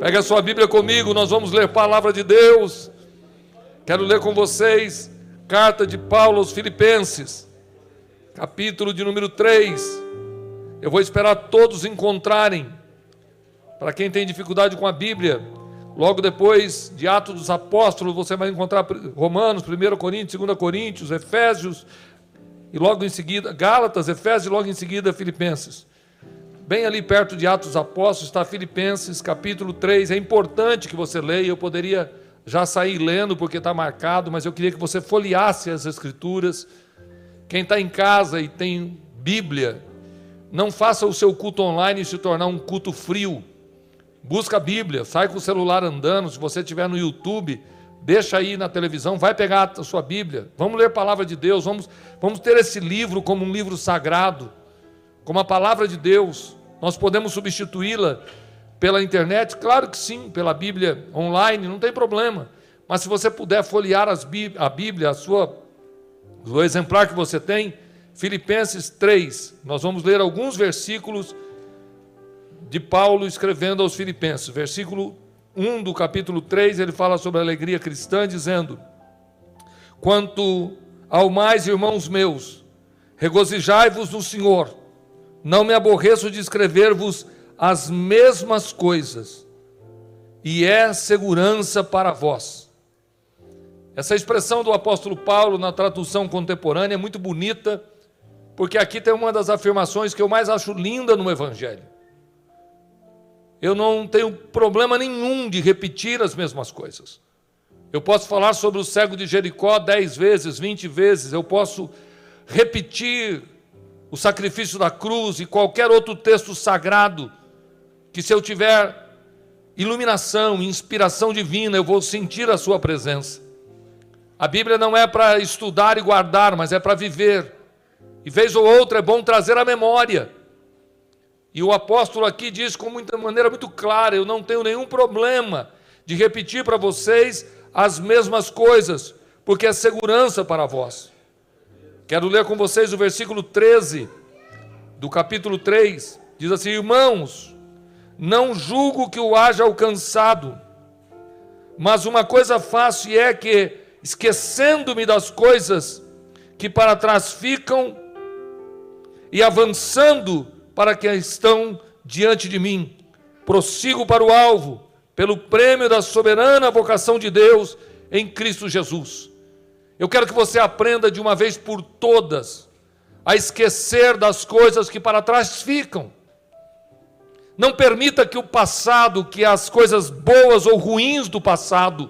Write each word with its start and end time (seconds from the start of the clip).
Pega 0.00 0.20
a 0.20 0.22
sua 0.22 0.40
Bíblia 0.40 0.66
comigo, 0.66 1.12
nós 1.12 1.28
vamos 1.28 1.52
ler 1.52 1.64
a 1.64 1.68
palavra 1.68 2.10
de 2.10 2.22
Deus. 2.22 2.90
Quero 3.84 4.02
ler 4.02 4.18
com 4.18 4.32
vocês 4.32 5.10
carta 5.46 5.86
de 5.86 5.98
Paulo 5.98 6.38
aos 6.38 6.52
Filipenses, 6.52 7.46
capítulo 8.34 8.94
de 8.94 9.04
número 9.04 9.28
3. 9.28 10.02
Eu 10.80 10.90
vou 10.90 11.02
esperar 11.02 11.34
todos 11.50 11.84
encontrarem. 11.84 12.72
Para 13.78 13.92
quem 13.92 14.10
tem 14.10 14.24
dificuldade 14.24 14.74
com 14.74 14.86
a 14.86 14.92
Bíblia, 14.92 15.42
logo 15.94 16.22
depois 16.22 16.90
de 16.96 17.06
Atos 17.06 17.34
dos 17.34 17.50
Apóstolos, 17.50 18.14
você 18.14 18.34
vai 18.36 18.48
encontrar 18.48 18.86
Romanos, 19.14 19.62
1 19.68 19.96
Coríntios, 19.98 20.40
2 20.40 20.56
Coríntios, 20.56 21.10
Efésios, 21.10 21.86
e 22.72 22.78
logo 22.78 23.04
em 23.04 23.10
seguida, 23.10 23.52
Gálatas, 23.52 24.08
Efésios, 24.08 24.46
e 24.46 24.48
logo 24.48 24.66
em 24.66 24.72
seguida, 24.72 25.12
Filipenses. 25.12 25.86
Bem 26.70 26.86
ali 26.86 27.02
perto 27.02 27.34
de 27.34 27.48
Atos 27.48 27.74
Apóstolos 27.74 28.28
está 28.28 28.44
Filipenses, 28.44 29.20
capítulo 29.20 29.72
3. 29.72 30.12
É 30.12 30.16
importante 30.16 30.86
que 30.86 30.94
você 30.94 31.20
leia, 31.20 31.48
eu 31.48 31.56
poderia 31.56 32.12
já 32.46 32.64
sair 32.64 32.96
lendo 32.96 33.36
porque 33.36 33.58
está 33.58 33.74
marcado, 33.74 34.30
mas 34.30 34.44
eu 34.44 34.52
queria 34.52 34.70
que 34.70 34.78
você 34.78 35.00
folheasse 35.00 35.68
as 35.68 35.84
Escrituras. 35.84 36.68
Quem 37.48 37.62
está 37.62 37.80
em 37.80 37.88
casa 37.88 38.40
e 38.40 38.48
tem 38.48 39.00
Bíblia, 39.16 39.84
não 40.52 40.70
faça 40.70 41.04
o 41.06 41.12
seu 41.12 41.34
culto 41.34 41.60
online 41.60 42.04
se 42.04 42.16
tornar 42.18 42.46
um 42.46 42.56
culto 42.56 42.92
frio. 42.92 43.42
Busca 44.22 44.58
a 44.58 44.60
Bíblia, 44.60 45.04
sai 45.04 45.26
com 45.26 45.38
o 45.38 45.40
celular 45.40 45.82
andando, 45.82 46.30
se 46.30 46.38
você 46.38 46.60
estiver 46.60 46.88
no 46.88 46.96
YouTube, 46.96 47.60
deixa 48.00 48.38
aí 48.38 48.56
na 48.56 48.68
televisão, 48.68 49.18
vai 49.18 49.34
pegar 49.34 49.72
a 49.76 49.82
sua 49.82 50.02
Bíblia. 50.02 50.52
Vamos 50.56 50.78
ler 50.78 50.86
a 50.86 50.90
palavra 50.90 51.26
de 51.26 51.34
Deus, 51.34 51.64
vamos, 51.64 51.90
vamos 52.20 52.38
ter 52.38 52.56
esse 52.58 52.78
livro 52.78 53.20
como 53.20 53.44
um 53.44 53.50
livro 53.50 53.76
sagrado, 53.76 54.52
como 55.24 55.40
a 55.40 55.44
palavra 55.44 55.88
de 55.88 55.96
Deus. 55.96 56.59
Nós 56.80 56.96
podemos 56.96 57.32
substituí-la 57.32 58.22
pela 58.78 59.02
internet? 59.02 59.56
Claro 59.56 59.88
que 59.88 59.98
sim, 59.98 60.30
pela 60.30 60.54
Bíblia 60.54 61.06
online, 61.14 61.68
não 61.68 61.78
tem 61.78 61.92
problema. 61.92 62.48
Mas 62.88 63.02
se 63.02 63.08
você 63.08 63.30
puder 63.30 63.62
folhear 63.62 64.08
a 64.08 64.68
Bíblia, 64.68 65.10
a 65.10 65.14
sua, 65.14 65.62
o 66.44 66.62
exemplar 66.62 67.06
que 67.06 67.14
você 67.14 67.38
tem, 67.38 67.74
Filipenses 68.14 68.90
3, 68.90 69.60
nós 69.64 69.82
vamos 69.82 70.02
ler 70.02 70.20
alguns 70.20 70.56
versículos 70.56 71.34
de 72.68 72.80
Paulo 72.80 73.26
escrevendo 73.26 73.82
aos 73.82 73.94
Filipenses. 73.94 74.48
Versículo 74.48 75.16
1 75.56 75.82
do 75.82 75.94
capítulo 75.94 76.40
3, 76.40 76.80
ele 76.80 76.92
fala 76.92 77.18
sobre 77.18 77.40
a 77.40 77.44
alegria 77.44 77.78
cristã, 77.78 78.26
dizendo: 78.26 78.78
Quanto 80.00 80.76
ao 81.08 81.28
mais, 81.28 81.66
irmãos 81.66 82.08
meus, 82.08 82.64
regozijai-vos 83.16 84.10
no 84.10 84.22
Senhor. 84.22 84.79
Não 85.42 85.64
me 85.64 85.72
aborreço 85.72 86.30
de 86.30 86.38
escrever-vos 86.38 87.26
as 87.56 87.90
mesmas 87.90 88.72
coisas, 88.72 89.46
e 90.42 90.64
é 90.64 90.92
segurança 90.92 91.84
para 91.84 92.12
vós. 92.12 92.70
Essa 93.94 94.14
expressão 94.14 94.64
do 94.64 94.72
apóstolo 94.72 95.16
Paulo 95.16 95.58
na 95.58 95.72
tradução 95.72 96.26
contemporânea 96.26 96.94
é 96.94 96.98
muito 96.98 97.18
bonita, 97.18 97.84
porque 98.56 98.78
aqui 98.78 99.00
tem 99.00 99.12
uma 99.12 99.32
das 99.32 99.50
afirmações 99.50 100.14
que 100.14 100.22
eu 100.22 100.28
mais 100.28 100.48
acho 100.48 100.72
linda 100.72 101.16
no 101.16 101.30
Evangelho. 101.30 101.82
Eu 103.60 103.74
não 103.74 104.06
tenho 104.06 104.32
problema 104.32 104.96
nenhum 104.96 105.50
de 105.50 105.60
repetir 105.60 106.22
as 106.22 106.34
mesmas 106.34 106.70
coisas. 106.70 107.20
Eu 107.92 108.00
posso 108.00 108.26
falar 108.28 108.54
sobre 108.54 108.80
o 108.80 108.84
cego 108.84 109.16
de 109.16 109.26
Jericó 109.26 109.78
dez 109.78 110.16
vezes, 110.16 110.58
vinte 110.58 110.88
vezes, 110.88 111.32
eu 111.32 111.44
posso 111.44 111.90
repetir 112.46 113.42
o 114.10 114.16
sacrifício 114.16 114.78
da 114.78 114.90
cruz 114.90 115.40
e 115.40 115.46
qualquer 115.46 115.90
outro 115.90 116.16
texto 116.16 116.54
sagrado, 116.54 117.30
que 118.12 118.22
se 118.22 118.34
eu 118.34 118.42
tiver 118.42 119.08
iluminação, 119.76 120.60
inspiração 120.62 121.32
divina, 121.32 121.76
eu 121.76 121.84
vou 121.84 122.02
sentir 122.02 122.50
a 122.50 122.58
sua 122.58 122.78
presença. 122.78 123.40
A 124.38 124.48
Bíblia 124.48 124.76
não 124.76 124.96
é 124.96 125.06
para 125.06 125.38
estudar 125.38 125.96
e 125.96 126.00
guardar, 126.00 126.56
mas 126.56 126.72
é 126.72 126.80
para 126.80 126.94
viver. 126.94 127.54
E 128.24 128.30
vez 128.30 128.56
ou 128.56 128.66
outra 128.66 128.98
é 128.98 129.02
bom 129.02 129.22
trazer 129.22 129.56
a 129.56 129.64
memória. 129.64 130.30
E 131.52 131.62
o 131.62 131.72
apóstolo 131.72 132.26
aqui 132.26 132.50
diz 132.50 132.74
com 132.76 132.90
muita 132.90 133.16
maneira 133.16 133.48
muito 133.48 133.68
clara: 133.68 134.16
eu 134.16 134.24
não 134.24 134.42
tenho 134.42 134.62
nenhum 134.62 134.86
problema 134.86 135.70
de 136.04 136.14
repetir 136.14 136.64
para 136.64 136.76
vocês 136.76 137.46
as 137.72 137.98
mesmas 137.98 138.50
coisas, 138.50 139.14
porque 139.44 139.66
é 139.66 139.72
segurança 139.72 140.44
para 140.44 140.66
vós. 140.66 141.09
Quero 142.10 142.26
ler 142.26 142.44
com 142.44 142.56
vocês 142.56 142.92
o 142.92 142.96
versículo 142.96 143.40
13 143.40 144.08
do 144.98 145.08
capítulo 145.08 145.56
3. 145.56 146.20
Diz 146.36 146.50
assim: 146.50 146.70
Irmãos, 146.70 147.56
não 148.18 148.52
julgo 148.52 149.08
que 149.08 149.20
o 149.20 149.36
haja 149.36 149.62
alcançado, 149.62 150.60
mas 151.78 152.06
uma 152.06 152.24
coisa 152.24 152.60
e 153.06 153.16
é 153.16 153.32
que, 153.32 153.76
esquecendo-me 154.02 155.06
das 155.06 155.30
coisas 155.30 156.02
que 156.58 156.68
para 156.68 156.96
trás 156.96 157.32
ficam 157.32 157.96
e 159.30 159.40
avançando 159.40 160.48
para 160.74 160.96
que 160.96 161.06
estão 161.12 161.80
diante 162.04 162.48
de 162.48 162.58
mim, 162.58 162.98
prossigo 163.46 164.04
para 164.04 164.24
o 164.24 164.32
alvo, 164.32 164.82
pelo 165.14 165.36
prêmio 165.36 165.88
da 165.88 166.02
soberana 166.02 166.72
vocação 166.72 167.20
de 167.20 167.30
Deus 167.30 167.78
em 168.10 168.26
Cristo 168.26 168.68
Jesus. 168.68 169.29
Eu 170.00 170.08
quero 170.08 170.26
que 170.26 170.32
você 170.32 170.58
aprenda 170.58 171.10
de 171.10 171.20
uma 171.20 171.34
vez 171.34 171.58
por 171.58 171.82
todas 171.82 172.66
a 173.22 173.36
esquecer 173.36 174.16
das 174.16 174.46
coisas 174.46 174.88
que 174.88 174.98
para 174.98 175.20
trás 175.20 175.60
ficam. 175.60 176.10
Não 177.54 177.74
permita 177.74 178.24
que 178.24 178.38
o 178.38 178.42
passado, 178.42 179.26
que 179.26 179.44
as 179.44 179.68
coisas 179.68 180.08
boas 180.08 180.64
ou 180.64 180.78
ruins 180.78 181.28
do 181.28 181.38
passado, 181.38 182.08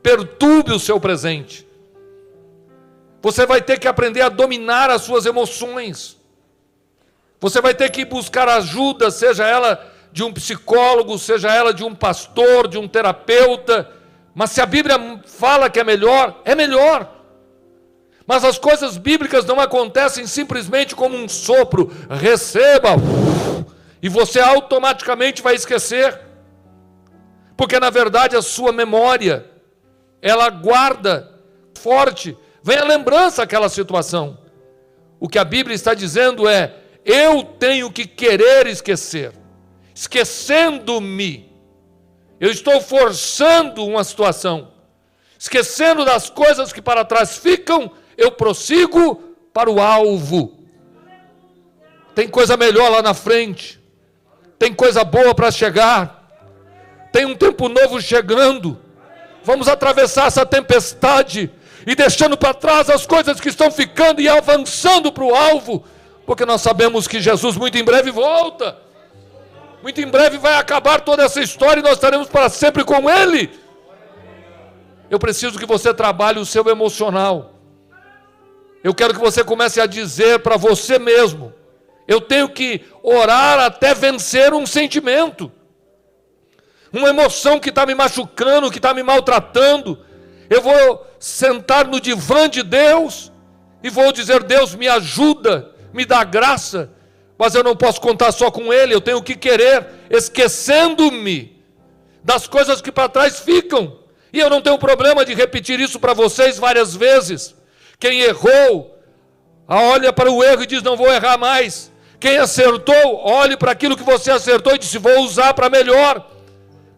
perturbe 0.00 0.70
o 0.70 0.78
seu 0.78 1.00
presente. 1.00 1.66
Você 3.20 3.44
vai 3.44 3.60
ter 3.60 3.80
que 3.80 3.88
aprender 3.88 4.20
a 4.20 4.28
dominar 4.28 4.88
as 4.88 5.02
suas 5.02 5.26
emoções. 5.26 6.16
Você 7.40 7.60
vai 7.60 7.74
ter 7.74 7.90
que 7.90 8.04
buscar 8.04 8.48
ajuda, 8.48 9.10
seja 9.10 9.44
ela 9.44 9.92
de 10.12 10.22
um 10.22 10.32
psicólogo, 10.32 11.18
seja 11.18 11.52
ela 11.52 11.74
de 11.74 11.82
um 11.82 11.92
pastor, 11.92 12.68
de 12.68 12.78
um 12.78 12.86
terapeuta. 12.86 13.90
Mas 14.32 14.52
se 14.52 14.60
a 14.60 14.66
Bíblia 14.66 15.20
fala 15.26 15.68
que 15.68 15.80
é 15.80 15.84
melhor, 15.84 16.40
é 16.44 16.54
melhor. 16.54 17.21
Mas 18.26 18.44
as 18.44 18.58
coisas 18.58 18.96
bíblicas 18.96 19.44
não 19.44 19.60
acontecem 19.60 20.26
simplesmente 20.26 20.94
como 20.94 21.16
um 21.16 21.28
sopro, 21.28 21.90
receba, 22.08 22.90
e 24.00 24.08
você 24.08 24.40
automaticamente 24.40 25.42
vai 25.42 25.54
esquecer. 25.54 26.20
Porque 27.56 27.78
na 27.78 27.90
verdade 27.90 28.36
a 28.36 28.42
sua 28.42 28.72
memória, 28.72 29.46
ela 30.20 30.48
guarda 30.50 31.30
forte, 31.78 32.36
vem 32.62 32.78
a 32.78 32.84
lembrança 32.84 33.42
aquela 33.42 33.68
situação. 33.68 34.38
O 35.18 35.28
que 35.28 35.38
a 35.38 35.44
Bíblia 35.44 35.74
está 35.74 35.94
dizendo 35.94 36.48
é: 36.48 36.74
eu 37.04 37.42
tenho 37.44 37.90
que 37.90 38.06
querer 38.06 38.66
esquecer, 38.66 39.32
esquecendo-me. 39.94 41.50
Eu 42.40 42.50
estou 42.50 42.80
forçando 42.80 43.86
uma 43.86 44.02
situação, 44.02 44.72
esquecendo 45.38 46.04
das 46.04 46.28
coisas 46.28 46.72
que 46.72 46.82
para 46.82 47.04
trás 47.04 47.36
ficam 47.36 47.92
eu 48.22 48.30
prossigo 48.30 49.16
para 49.52 49.70
o 49.70 49.80
alvo. 49.80 50.58
Tem 52.14 52.28
coisa 52.28 52.56
melhor 52.56 52.90
lá 52.90 53.02
na 53.02 53.14
frente, 53.14 53.80
tem 54.58 54.72
coisa 54.72 55.02
boa 55.02 55.34
para 55.34 55.50
chegar, 55.50 56.28
tem 57.10 57.24
um 57.24 57.34
tempo 57.34 57.68
novo 57.68 58.00
chegando. 58.00 58.78
Vamos 59.44 59.66
atravessar 59.66 60.26
essa 60.26 60.46
tempestade 60.46 61.50
e 61.86 61.94
deixando 61.94 62.36
para 62.36 62.54
trás 62.54 62.88
as 62.88 63.06
coisas 63.06 63.40
que 63.40 63.48
estão 63.48 63.70
ficando 63.70 64.20
e 64.20 64.28
avançando 64.28 65.10
para 65.10 65.24
o 65.24 65.34
alvo, 65.34 65.84
porque 66.24 66.46
nós 66.46 66.60
sabemos 66.60 67.08
que 67.08 67.20
Jesus 67.20 67.56
muito 67.56 67.76
em 67.76 67.84
breve 67.84 68.10
volta. 68.10 68.76
Muito 69.82 70.00
em 70.00 70.06
breve 70.06 70.38
vai 70.38 70.54
acabar 70.54 71.00
toda 71.00 71.24
essa 71.24 71.40
história 71.40 71.80
e 71.80 71.82
nós 71.82 71.94
estaremos 71.94 72.28
para 72.28 72.48
sempre 72.48 72.84
com 72.84 73.10
Ele. 73.10 73.50
Eu 75.10 75.18
preciso 75.18 75.58
que 75.58 75.66
você 75.66 75.92
trabalhe 75.92 76.38
o 76.38 76.46
seu 76.46 76.64
emocional. 76.68 77.51
Eu 78.82 78.94
quero 78.94 79.14
que 79.14 79.20
você 79.20 79.44
comece 79.44 79.80
a 79.80 79.86
dizer 79.86 80.40
para 80.40 80.56
você 80.56 80.98
mesmo: 80.98 81.52
eu 82.06 82.20
tenho 82.20 82.48
que 82.48 82.84
orar 83.02 83.60
até 83.60 83.94
vencer 83.94 84.52
um 84.52 84.66
sentimento, 84.66 85.52
uma 86.92 87.08
emoção 87.08 87.60
que 87.60 87.68
está 87.68 87.86
me 87.86 87.94
machucando, 87.94 88.70
que 88.70 88.78
está 88.78 88.92
me 88.92 89.02
maltratando. 89.02 90.04
Eu 90.50 90.60
vou 90.60 91.06
sentar 91.18 91.86
no 91.86 92.00
divã 92.00 92.48
de 92.48 92.62
Deus 92.62 93.32
e 93.82 93.88
vou 93.88 94.12
dizer: 94.12 94.42
Deus, 94.42 94.74
me 94.74 94.88
ajuda, 94.88 95.70
me 95.92 96.04
dá 96.04 96.24
graça, 96.24 96.90
mas 97.38 97.54
eu 97.54 97.62
não 97.62 97.76
posso 97.76 98.00
contar 98.00 98.32
só 98.32 98.50
com 98.50 98.72
Ele, 98.72 98.94
eu 98.94 99.00
tenho 99.00 99.22
que 99.22 99.36
querer, 99.36 99.86
esquecendo-me 100.10 101.62
das 102.24 102.46
coisas 102.46 102.80
que 102.80 102.92
para 102.92 103.08
trás 103.08 103.40
ficam. 103.40 104.00
E 104.32 104.40
eu 104.40 104.48
não 104.48 104.62
tenho 104.62 104.78
problema 104.78 105.24
de 105.24 105.34
repetir 105.34 105.78
isso 105.78 106.00
para 106.00 106.14
vocês 106.14 106.58
várias 106.58 106.96
vezes. 106.96 107.54
Quem 108.02 108.18
errou, 108.22 108.98
olha 109.68 110.12
para 110.12 110.28
o 110.28 110.42
erro 110.42 110.64
e 110.64 110.66
diz: 110.66 110.82
Não 110.82 110.96
vou 110.96 111.06
errar 111.06 111.38
mais. 111.38 111.88
Quem 112.18 112.36
acertou, 112.36 113.20
olhe 113.22 113.56
para 113.56 113.70
aquilo 113.70 113.96
que 113.96 114.02
você 114.02 114.32
acertou 114.32 114.74
e 114.74 114.78
disse: 114.78 114.98
Vou 114.98 115.20
usar 115.20 115.54
para 115.54 115.70
melhor. 115.70 116.26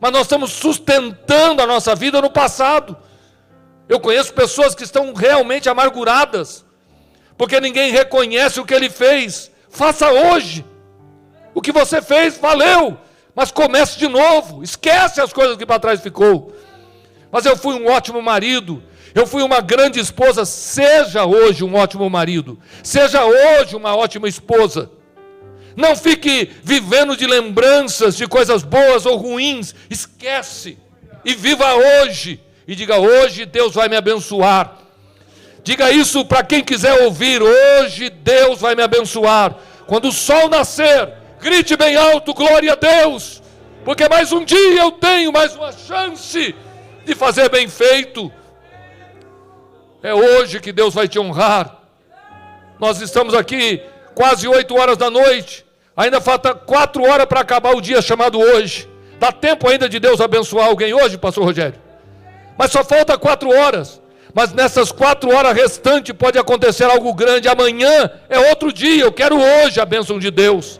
mas 0.00 0.10
nós 0.10 0.22
estamos 0.22 0.50
sustentando 0.50 1.60
a 1.60 1.66
nossa 1.66 1.94
vida 1.94 2.22
no 2.22 2.30
passado. 2.30 2.96
Eu 3.86 4.00
conheço 4.00 4.32
pessoas 4.32 4.74
que 4.74 4.82
estão 4.82 5.12
realmente 5.12 5.68
amarguradas, 5.68 6.64
porque 7.36 7.60
ninguém 7.60 7.92
reconhece 7.92 8.58
o 8.58 8.64
que 8.64 8.72
ele 8.72 8.88
fez. 8.88 9.50
Faça 9.68 10.10
hoje. 10.10 10.64
O 11.54 11.60
que 11.60 11.70
você 11.70 12.00
fez 12.00 12.38
valeu, 12.38 12.96
mas 13.34 13.50
comece 13.50 13.98
de 13.98 14.08
novo. 14.08 14.62
Esquece 14.62 15.20
as 15.20 15.34
coisas 15.34 15.58
que 15.58 15.66
para 15.66 15.78
trás 15.78 16.00
ficou. 16.00 16.56
Mas 17.30 17.44
eu 17.44 17.58
fui 17.58 17.74
um 17.74 17.90
ótimo 17.90 18.22
marido, 18.22 18.82
eu 19.14 19.26
fui 19.26 19.42
uma 19.42 19.60
grande 19.60 20.00
esposa. 20.00 20.44
Seja 20.44 21.24
hoje 21.24 21.62
um 21.62 21.74
ótimo 21.74 22.08
marido, 22.10 22.58
seja 22.82 23.24
hoje 23.24 23.76
uma 23.76 23.94
ótima 23.94 24.28
esposa. 24.28 24.90
Não 25.76 25.96
fique 25.96 26.50
vivendo 26.62 27.16
de 27.16 27.26
lembranças 27.26 28.16
de 28.16 28.26
coisas 28.26 28.62
boas 28.62 29.06
ou 29.06 29.16
ruins. 29.16 29.74
Esquece 29.90 30.78
e 31.24 31.34
viva 31.34 31.74
hoje. 31.74 32.40
E 32.66 32.74
diga: 32.74 32.98
hoje 32.98 33.44
Deus 33.44 33.74
vai 33.74 33.88
me 33.88 33.96
abençoar. 33.96 34.78
Diga 35.62 35.90
isso 35.90 36.24
para 36.24 36.44
quem 36.44 36.62
quiser 36.62 37.02
ouvir. 37.02 37.42
Hoje 37.42 38.10
Deus 38.10 38.60
vai 38.60 38.74
me 38.74 38.82
abençoar. 38.82 39.56
Quando 39.86 40.08
o 40.08 40.12
sol 40.12 40.48
nascer, 40.48 41.12
grite 41.40 41.76
bem 41.76 41.96
alto: 41.96 42.34
glória 42.34 42.72
a 42.72 42.76
Deus. 42.76 43.42
Porque 43.84 44.08
mais 44.08 44.32
um 44.32 44.44
dia 44.44 44.80
eu 44.80 44.92
tenho 44.92 45.32
mais 45.32 45.54
uma 45.54 45.72
chance 45.72 46.54
de 47.04 47.14
fazer 47.14 47.50
bem 47.50 47.68
feito. 47.68 48.32
É 50.04 50.12
hoje 50.12 50.60
que 50.60 50.70
Deus 50.70 50.92
vai 50.92 51.08
te 51.08 51.18
honrar. 51.18 51.76
Nós 52.78 53.00
estamos 53.00 53.32
aqui 53.32 53.80
quase 54.14 54.46
oito 54.46 54.78
horas 54.78 54.98
da 54.98 55.08
noite. 55.08 55.64
Ainda 55.96 56.20
falta 56.20 56.52
quatro 56.54 57.02
horas 57.04 57.24
para 57.24 57.40
acabar 57.40 57.74
o 57.74 57.80
dia 57.80 58.02
chamado 58.02 58.38
hoje. 58.38 58.86
Dá 59.18 59.32
tempo 59.32 59.66
ainda 59.66 59.88
de 59.88 59.98
Deus 59.98 60.20
abençoar 60.20 60.66
alguém 60.66 60.92
hoje, 60.92 61.16
pastor 61.16 61.44
Rogério? 61.44 61.80
Mas 62.58 62.70
só 62.70 62.84
falta 62.84 63.16
quatro 63.16 63.48
horas. 63.48 63.98
Mas 64.34 64.52
nessas 64.52 64.92
quatro 64.92 65.34
horas 65.34 65.56
restantes 65.56 66.14
pode 66.14 66.38
acontecer 66.38 66.84
algo 66.84 67.14
grande. 67.14 67.48
Amanhã 67.48 68.10
é 68.28 68.38
outro 68.50 68.70
dia. 68.70 69.04
Eu 69.04 69.12
quero 69.12 69.40
hoje 69.40 69.80
a 69.80 69.86
bênção 69.86 70.18
de 70.18 70.30
Deus. 70.30 70.78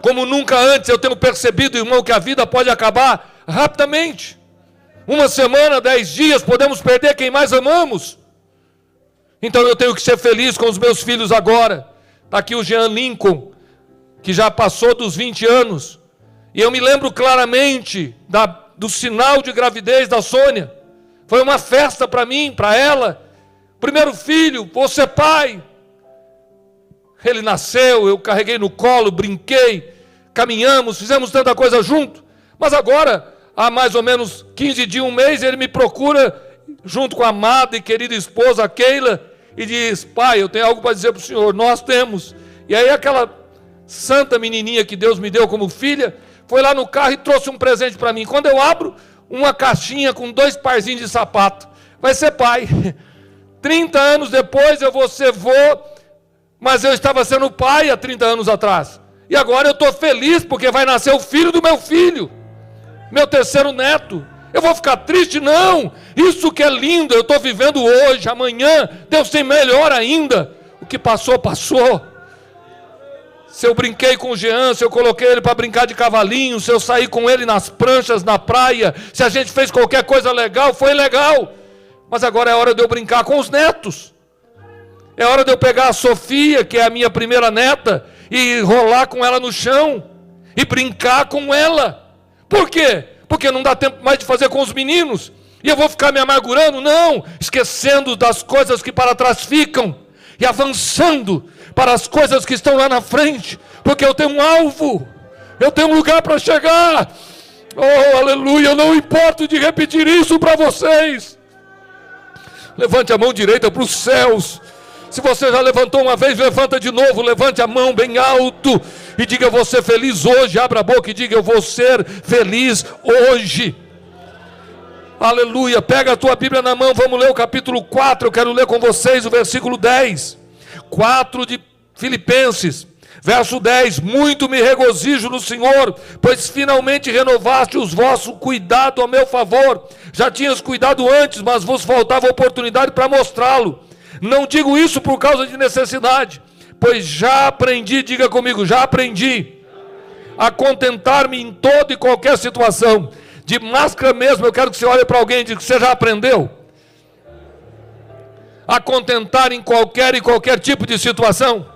Como 0.00 0.24
nunca 0.24 0.56
antes 0.56 0.88
eu 0.88 0.98
tenho 0.98 1.16
percebido, 1.16 1.78
irmão, 1.78 2.00
que 2.00 2.12
a 2.12 2.20
vida 2.20 2.46
pode 2.46 2.70
acabar 2.70 3.42
rapidamente. 3.48 4.38
Uma 5.06 5.28
semana, 5.28 5.80
dez 5.80 6.08
dias, 6.08 6.42
podemos 6.42 6.80
perder 6.80 7.14
quem 7.14 7.30
mais 7.30 7.52
amamos. 7.52 8.18
Então 9.42 9.62
eu 9.62 9.76
tenho 9.76 9.94
que 9.94 10.00
ser 10.00 10.16
feliz 10.16 10.56
com 10.56 10.66
os 10.66 10.78
meus 10.78 11.02
filhos 11.02 11.30
agora. 11.30 11.86
Está 12.24 12.38
aqui 12.38 12.54
o 12.54 12.64
Jean 12.64 12.88
Lincoln, 12.88 13.52
que 14.22 14.32
já 14.32 14.50
passou 14.50 14.94
dos 14.94 15.14
20 15.14 15.46
anos. 15.46 16.00
E 16.54 16.60
eu 16.60 16.70
me 16.70 16.80
lembro 16.80 17.12
claramente 17.12 18.16
da, 18.26 18.46
do 18.78 18.88
sinal 18.88 19.42
de 19.42 19.52
gravidez 19.52 20.08
da 20.08 20.22
Sônia. 20.22 20.72
Foi 21.26 21.42
uma 21.42 21.58
festa 21.58 22.08
para 22.08 22.24
mim, 22.24 22.52
para 22.56 22.74
ela. 22.74 23.22
Primeiro 23.78 24.14
filho, 24.14 24.70
você 24.72 25.06
pai. 25.06 25.62
Ele 27.22 27.42
nasceu, 27.42 28.08
eu 28.08 28.18
carreguei 28.18 28.58
no 28.58 28.70
colo, 28.70 29.10
brinquei, 29.10 29.94
caminhamos, 30.32 30.98
fizemos 30.98 31.30
tanta 31.30 31.54
coisa 31.54 31.82
junto. 31.82 32.24
Mas 32.58 32.72
agora 32.72 33.33
há 33.56 33.70
mais 33.70 33.94
ou 33.94 34.02
menos 34.02 34.44
15 34.54 34.86
dias, 34.86 35.04
um 35.04 35.10
mês, 35.10 35.42
ele 35.42 35.56
me 35.56 35.68
procura, 35.68 36.42
junto 36.84 37.16
com 37.16 37.22
a 37.22 37.28
amada 37.28 37.76
e 37.76 37.80
querida 37.80 38.14
esposa 38.14 38.68
Keila, 38.68 39.20
e 39.56 39.64
diz: 39.64 40.04
Pai, 40.04 40.42
eu 40.42 40.48
tenho 40.48 40.66
algo 40.66 40.82
para 40.82 40.94
dizer 40.94 41.12
para 41.12 41.18
o 41.18 41.22
senhor. 41.22 41.54
Nós 41.54 41.80
temos. 41.80 42.34
E 42.68 42.74
aí, 42.74 42.88
aquela 42.90 43.30
santa 43.86 44.38
menininha 44.38 44.84
que 44.84 44.96
Deus 44.96 45.18
me 45.18 45.30
deu 45.30 45.46
como 45.46 45.68
filha, 45.68 46.16
foi 46.46 46.62
lá 46.62 46.74
no 46.74 46.86
carro 46.86 47.12
e 47.12 47.16
trouxe 47.16 47.50
um 47.50 47.58
presente 47.58 47.96
para 47.96 48.12
mim. 48.12 48.24
Quando 48.24 48.46
eu 48.46 48.60
abro, 48.60 48.94
uma 49.28 49.54
caixinha 49.54 50.12
com 50.12 50.30
dois 50.32 50.56
parzinhos 50.56 51.00
de 51.00 51.08
sapato. 51.08 51.68
Vai 52.00 52.14
ser 52.14 52.32
pai. 52.32 52.68
30 53.62 53.98
anos 53.98 54.30
depois 54.30 54.82
eu 54.82 54.92
vou 54.92 55.08
ser 55.08 55.32
vô, 55.32 55.50
mas 56.60 56.84
eu 56.84 56.92
estava 56.92 57.24
sendo 57.24 57.50
pai 57.50 57.88
há 57.88 57.96
30 57.96 58.24
anos 58.26 58.46
atrás. 58.46 59.00
E 59.30 59.34
agora 59.34 59.68
eu 59.68 59.72
estou 59.72 59.90
feliz 59.90 60.44
porque 60.44 60.70
vai 60.70 60.84
nascer 60.84 61.14
o 61.14 61.18
filho 61.18 61.50
do 61.50 61.62
meu 61.62 61.78
filho 61.78 62.30
meu 63.14 63.28
terceiro 63.28 63.70
neto. 63.70 64.26
Eu 64.52 64.60
vou 64.60 64.74
ficar 64.74 64.96
triste? 64.98 65.38
Não. 65.38 65.92
Isso 66.16 66.50
que 66.50 66.62
é 66.62 66.68
lindo, 66.68 67.14
eu 67.14 67.20
estou 67.20 67.38
vivendo 67.38 67.82
hoje, 67.82 68.28
amanhã, 68.28 68.88
Deus 69.08 69.30
tem 69.30 69.44
melhor 69.44 69.92
ainda. 69.92 70.52
O 70.80 70.86
que 70.86 70.98
passou, 70.98 71.38
passou. 71.38 72.04
Se 73.48 73.66
eu 73.68 73.74
brinquei 73.74 74.16
com 74.16 74.32
o 74.32 74.36
Jean, 74.36 74.74
se 74.74 74.84
eu 74.84 74.90
coloquei 74.90 75.28
ele 75.28 75.40
para 75.40 75.54
brincar 75.54 75.86
de 75.86 75.94
cavalinho, 75.94 76.58
se 76.58 76.72
eu 76.72 76.80
saí 76.80 77.06
com 77.06 77.30
ele 77.30 77.46
nas 77.46 77.68
pranchas 77.68 78.24
na 78.24 78.36
praia, 78.36 78.92
se 79.12 79.22
a 79.22 79.28
gente 79.28 79.52
fez 79.52 79.70
qualquer 79.70 80.02
coisa 80.02 80.32
legal, 80.32 80.74
foi 80.74 80.92
legal. 80.92 81.52
Mas 82.10 82.24
agora 82.24 82.50
é 82.50 82.54
hora 82.54 82.74
de 82.74 82.82
eu 82.82 82.88
brincar 82.88 83.22
com 83.22 83.38
os 83.38 83.48
netos. 83.48 84.12
É 85.16 85.24
hora 85.24 85.44
de 85.44 85.52
eu 85.52 85.56
pegar 85.56 85.88
a 85.88 85.92
Sofia, 85.92 86.64
que 86.64 86.78
é 86.78 86.84
a 86.84 86.90
minha 86.90 87.08
primeira 87.08 87.48
neta, 87.48 88.04
e 88.28 88.60
rolar 88.60 89.06
com 89.06 89.24
ela 89.24 89.38
no 89.38 89.52
chão 89.52 90.02
e 90.56 90.64
brincar 90.64 91.28
com 91.28 91.54
ela. 91.54 92.03
Por 92.54 92.70
quê? 92.70 93.02
Porque 93.26 93.50
não 93.50 93.64
dá 93.64 93.74
tempo 93.74 94.04
mais 94.04 94.16
de 94.16 94.24
fazer 94.24 94.48
com 94.48 94.60
os 94.62 94.72
meninos. 94.72 95.32
E 95.60 95.68
eu 95.68 95.74
vou 95.74 95.88
ficar 95.88 96.12
me 96.12 96.20
amargurando? 96.20 96.80
Não, 96.80 97.24
esquecendo 97.40 98.14
das 98.14 98.44
coisas 98.44 98.80
que 98.80 98.92
para 98.92 99.12
trás 99.12 99.44
ficam 99.44 99.96
e 100.38 100.46
avançando 100.46 101.50
para 101.74 101.92
as 101.92 102.06
coisas 102.06 102.44
que 102.46 102.54
estão 102.54 102.76
lá 102.76 102.88
na 102.88 103.00
frente, 103.00 103.58
porque 103.82 104.04
eu 104.04 104.14
tenho 104.14 104.30
um 104.30 104.40
alvo, 104.40 105.08
eu 105.58 105.72
tenho 105.72 105.88
um 105.88 105.96
lugar 105.96 106.22
para 106.22 106.38
chegar. 106.38 107.10
Oh, 107.74 108.18
aleluia, 108.18 108.68
eu 108.68 108.76
não 108.76 108.94
importo 108.94 109.48
de 109.48 109.58
repetir 109.58 110.06
isso 110.06 110.38
para 110.38 110.54
vocês. 110.54 111.36
Levante 112.76 113.12
a 113.12 113.18
mão 113.18 113.32
direita 113.32 113.68
para 113.68 113.82
os 113.82 113.90
céus. 113.90 114.60
Se 115.10 115.20
você 115.20 115.50
já 115.50 115.60
levantou 115.60 116.02
uma 116.02 116.16
vez, 116.16 116.38
levanta 116.38 116.78
de 116.78 116.92
novo, 116.92 117.20
levante 117.20 117.60
a 117.60 117.66
mão 117.66 117.92
bem 117.92 118.16
alto 118.16 118.80
e 119.18 119.26
diga: 119.26 119.46
Eu 119.46 119.50
vou 119.50 119.64
ser 119.64 119.82
feliz 119.82 120.24
hoje. 120.24 120.58
Abra 120.58 120.80
a 120.80 120.82
boca 120.82 121.10
e 121.10 121.14
diga: 121.14 121.34
Eu 121.34 121.42
vou 121.42 121.60
ser 121.60 122.04
feliz 122.04 122.84
hoje. 123.02 123.74
Aleluia. 125.18 125.80
Pega 125.80 126.12
a 126.12 126.16
tua 126.16 126.36
Bíblia 126.36 126.60
na 126.60 126.74
mão, 126.74 126.92
vamos 126.94 127.18
ler 127.18 127.30
o 127.30 127.34
capítulo 127.34 127.82
4. 127.84 128.28
Eu 128.28 128.32
quero 128.32 128.52
ler 128.52 128.66
com 128.66 128.78
vocês 128.78 129.24
o 129.24 129.30
versículo 129.30 129.76
10. 129.76 130.38
4 130.90 131.46
de 131.46 131.60
Filipenses. 131.94 132.86
Verso 133.22 133.58
10: 133.58 134.00
Muito 134.00 134.50
me 134.50 134.60
regozijo 134.60 135.30
no 135.30 135.40
Senhor, 135.40 135.94
pois 136.20 136.48
finalmente 136.48 137.10
renovaste 137.10 137.78
os 137.78 137.94
vossos 137.94 138.36
cuidado 138.38 139.02
a 139.02 139.08
meu 139.08 139.26
favor. 139.26 139.88
Já 140.12 140.30
tinhas 140.30 140.60
cuidado 140.60 141.08
antes, 141.08 141.40
mas 141.40 141.64
vos 141.64 141.82
faltava 141.82 142.28
oportunidade 142.28 142.92
para 142.92 143.08
mostrá-lo. 143.08 143.82
Não 144.20 144.46
digo 144.46 144.76
isso 144.76 145.00
por 145.00 145.18
causa 145.18 145.46
de 145.46 145.56
necessidade, 145.56 146.42
pois 146.84 147.06
já 147.06 147.46
aprendi, 147.46 148.02
diga 148.02 148.28
comigo, 148.28 148.66
já 148.66 148.82
aprendi 148.82 149.54
a 150.36 150.50
contentar-me 150.50 151.40
em 151.40 151.50
toda 151.50 151.94
e 151.94 151.96
qualquer 151.96 152.36
situação. 152.36 153.10
De 153.42 153.58
máscara 153.58 154.12
mesmo, 154.12 154.44
eu 154.44 154.52
quero 154.52 154.70
que 154.70 154.76
você 154.76 154.84
olhe 154.84 155.02
para 155.02 155.16
alguém 155.16 155.40
e 155.40 155.44
diga 155.44 155.62
você 155.62 155.80
já 155.80 155.92
aprendeu 155.92 156.50
a 158.68 158.80
contentar 158.80 159.50
em 159.50 159.62
qualquer 159.62 160.14
e 160.14 160.20
qualquer 160.20 160.60
tipo 160.60 160.86
de 160.86 160.98
situação. 160.98 161.66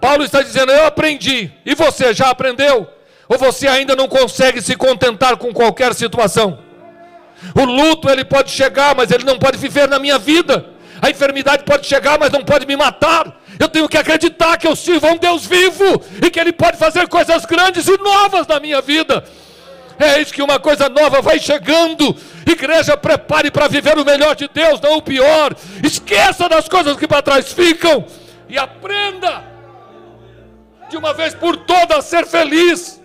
Paulo 0.00 0.22
está 0.22 0.40
dizendo: 0.40 0.70
Eu 0.70 0.86
aprendi, 0.86 1.50
e 1.66 1.74
você 1.74 2.14
já 2.14 2.30
aprendeu? 2.30 2.86
Ou 3.28 3.36
você 3.36 3.66
ainda 3.66 3.96
não 3.96 4.06
consegue 4.06 4.62
se 4.62 4.76
contentar 4.76 5.36
com 5.36 5.52
qualquer 5.52 5.92
situação? 5.94 6.60
O 7.56 7.64
luto 7.64 8.08
ele 8.08 8.24
pode 8.24 8.52
chegar, 8.52 8.94
mas 8.94 9.10
ele 9.10 9.24
não 9.24 9.36
pode 9.36 9.58
viver 9.58 9.88
na 9.88 9.98
minha 9.98 10.16
vida. 10.16 10.64
A 11.02 11.10
enfermidade 11.10 11.64
pode 11.64 11.88
chegar, 11.88 12.20
mas 12.20 12.30
não 12.30 12.44
pode 12.44 12.66
me 12.66 12.76
matar. 12.76 13.36
Eu 13.58 13.68
tenho 13.68 13.88
que 13.88 13.98
acreditar 13.98 14.56
que 14.56 14.66
eu 14.66 14.76
sirvo 14.76 15.06
a 15.06 15.12
um 15.12 15.16
Deus 15.16 15.44
vivo 15.44 16.02
e 16.24 16.30
que 16.30 16.38
Ele 16.38 16.52
pode 16.52 16.76
fazer 16.76 17.08
coisas 17.08 17.44
grandes 17.44 17.88
e 17.88 17.98
novas 17.98 18.46
na 18.46 18.60
minha 18.60 18.80
vida. 18.80 19.24
É 19.98 20.20
isso 20.20 20.32
que 20.32 20.40
uma 20.40 20.60
coisa 20.60 20.88
nova 20.88 21.20
vai 21.20 21.40
chegando. 21.40 22.16
Igreja, 22.46 22.96
prepare 22.96 23.50
para 23.50 23.66
viver 23.66 23.98
o 23.98 24.04
melhor 24.04 24.36
de 24.36 24.48
Deus, 24.48 24.80
não 24.80 24.98
o 24.98 25.02
pior. 25.02 25.54
Esqueça 25.82 26.48
das 26.48 26.68
coisas 26.68 26.96
que 26.96 27.08
para 27.08 27.20
trás 27.20 27.52
ficam 27.52 28.06
e 28.48 28.56
aprenda 28.56 29.42
de 30.88 30.96
uma 30.96 31.12
vez 31.12 31.34
por 31.34 31.56
todas 31.56 31.98
a 31.98 32.02
ser 32.02 32.26
feliz. 32.26 33.00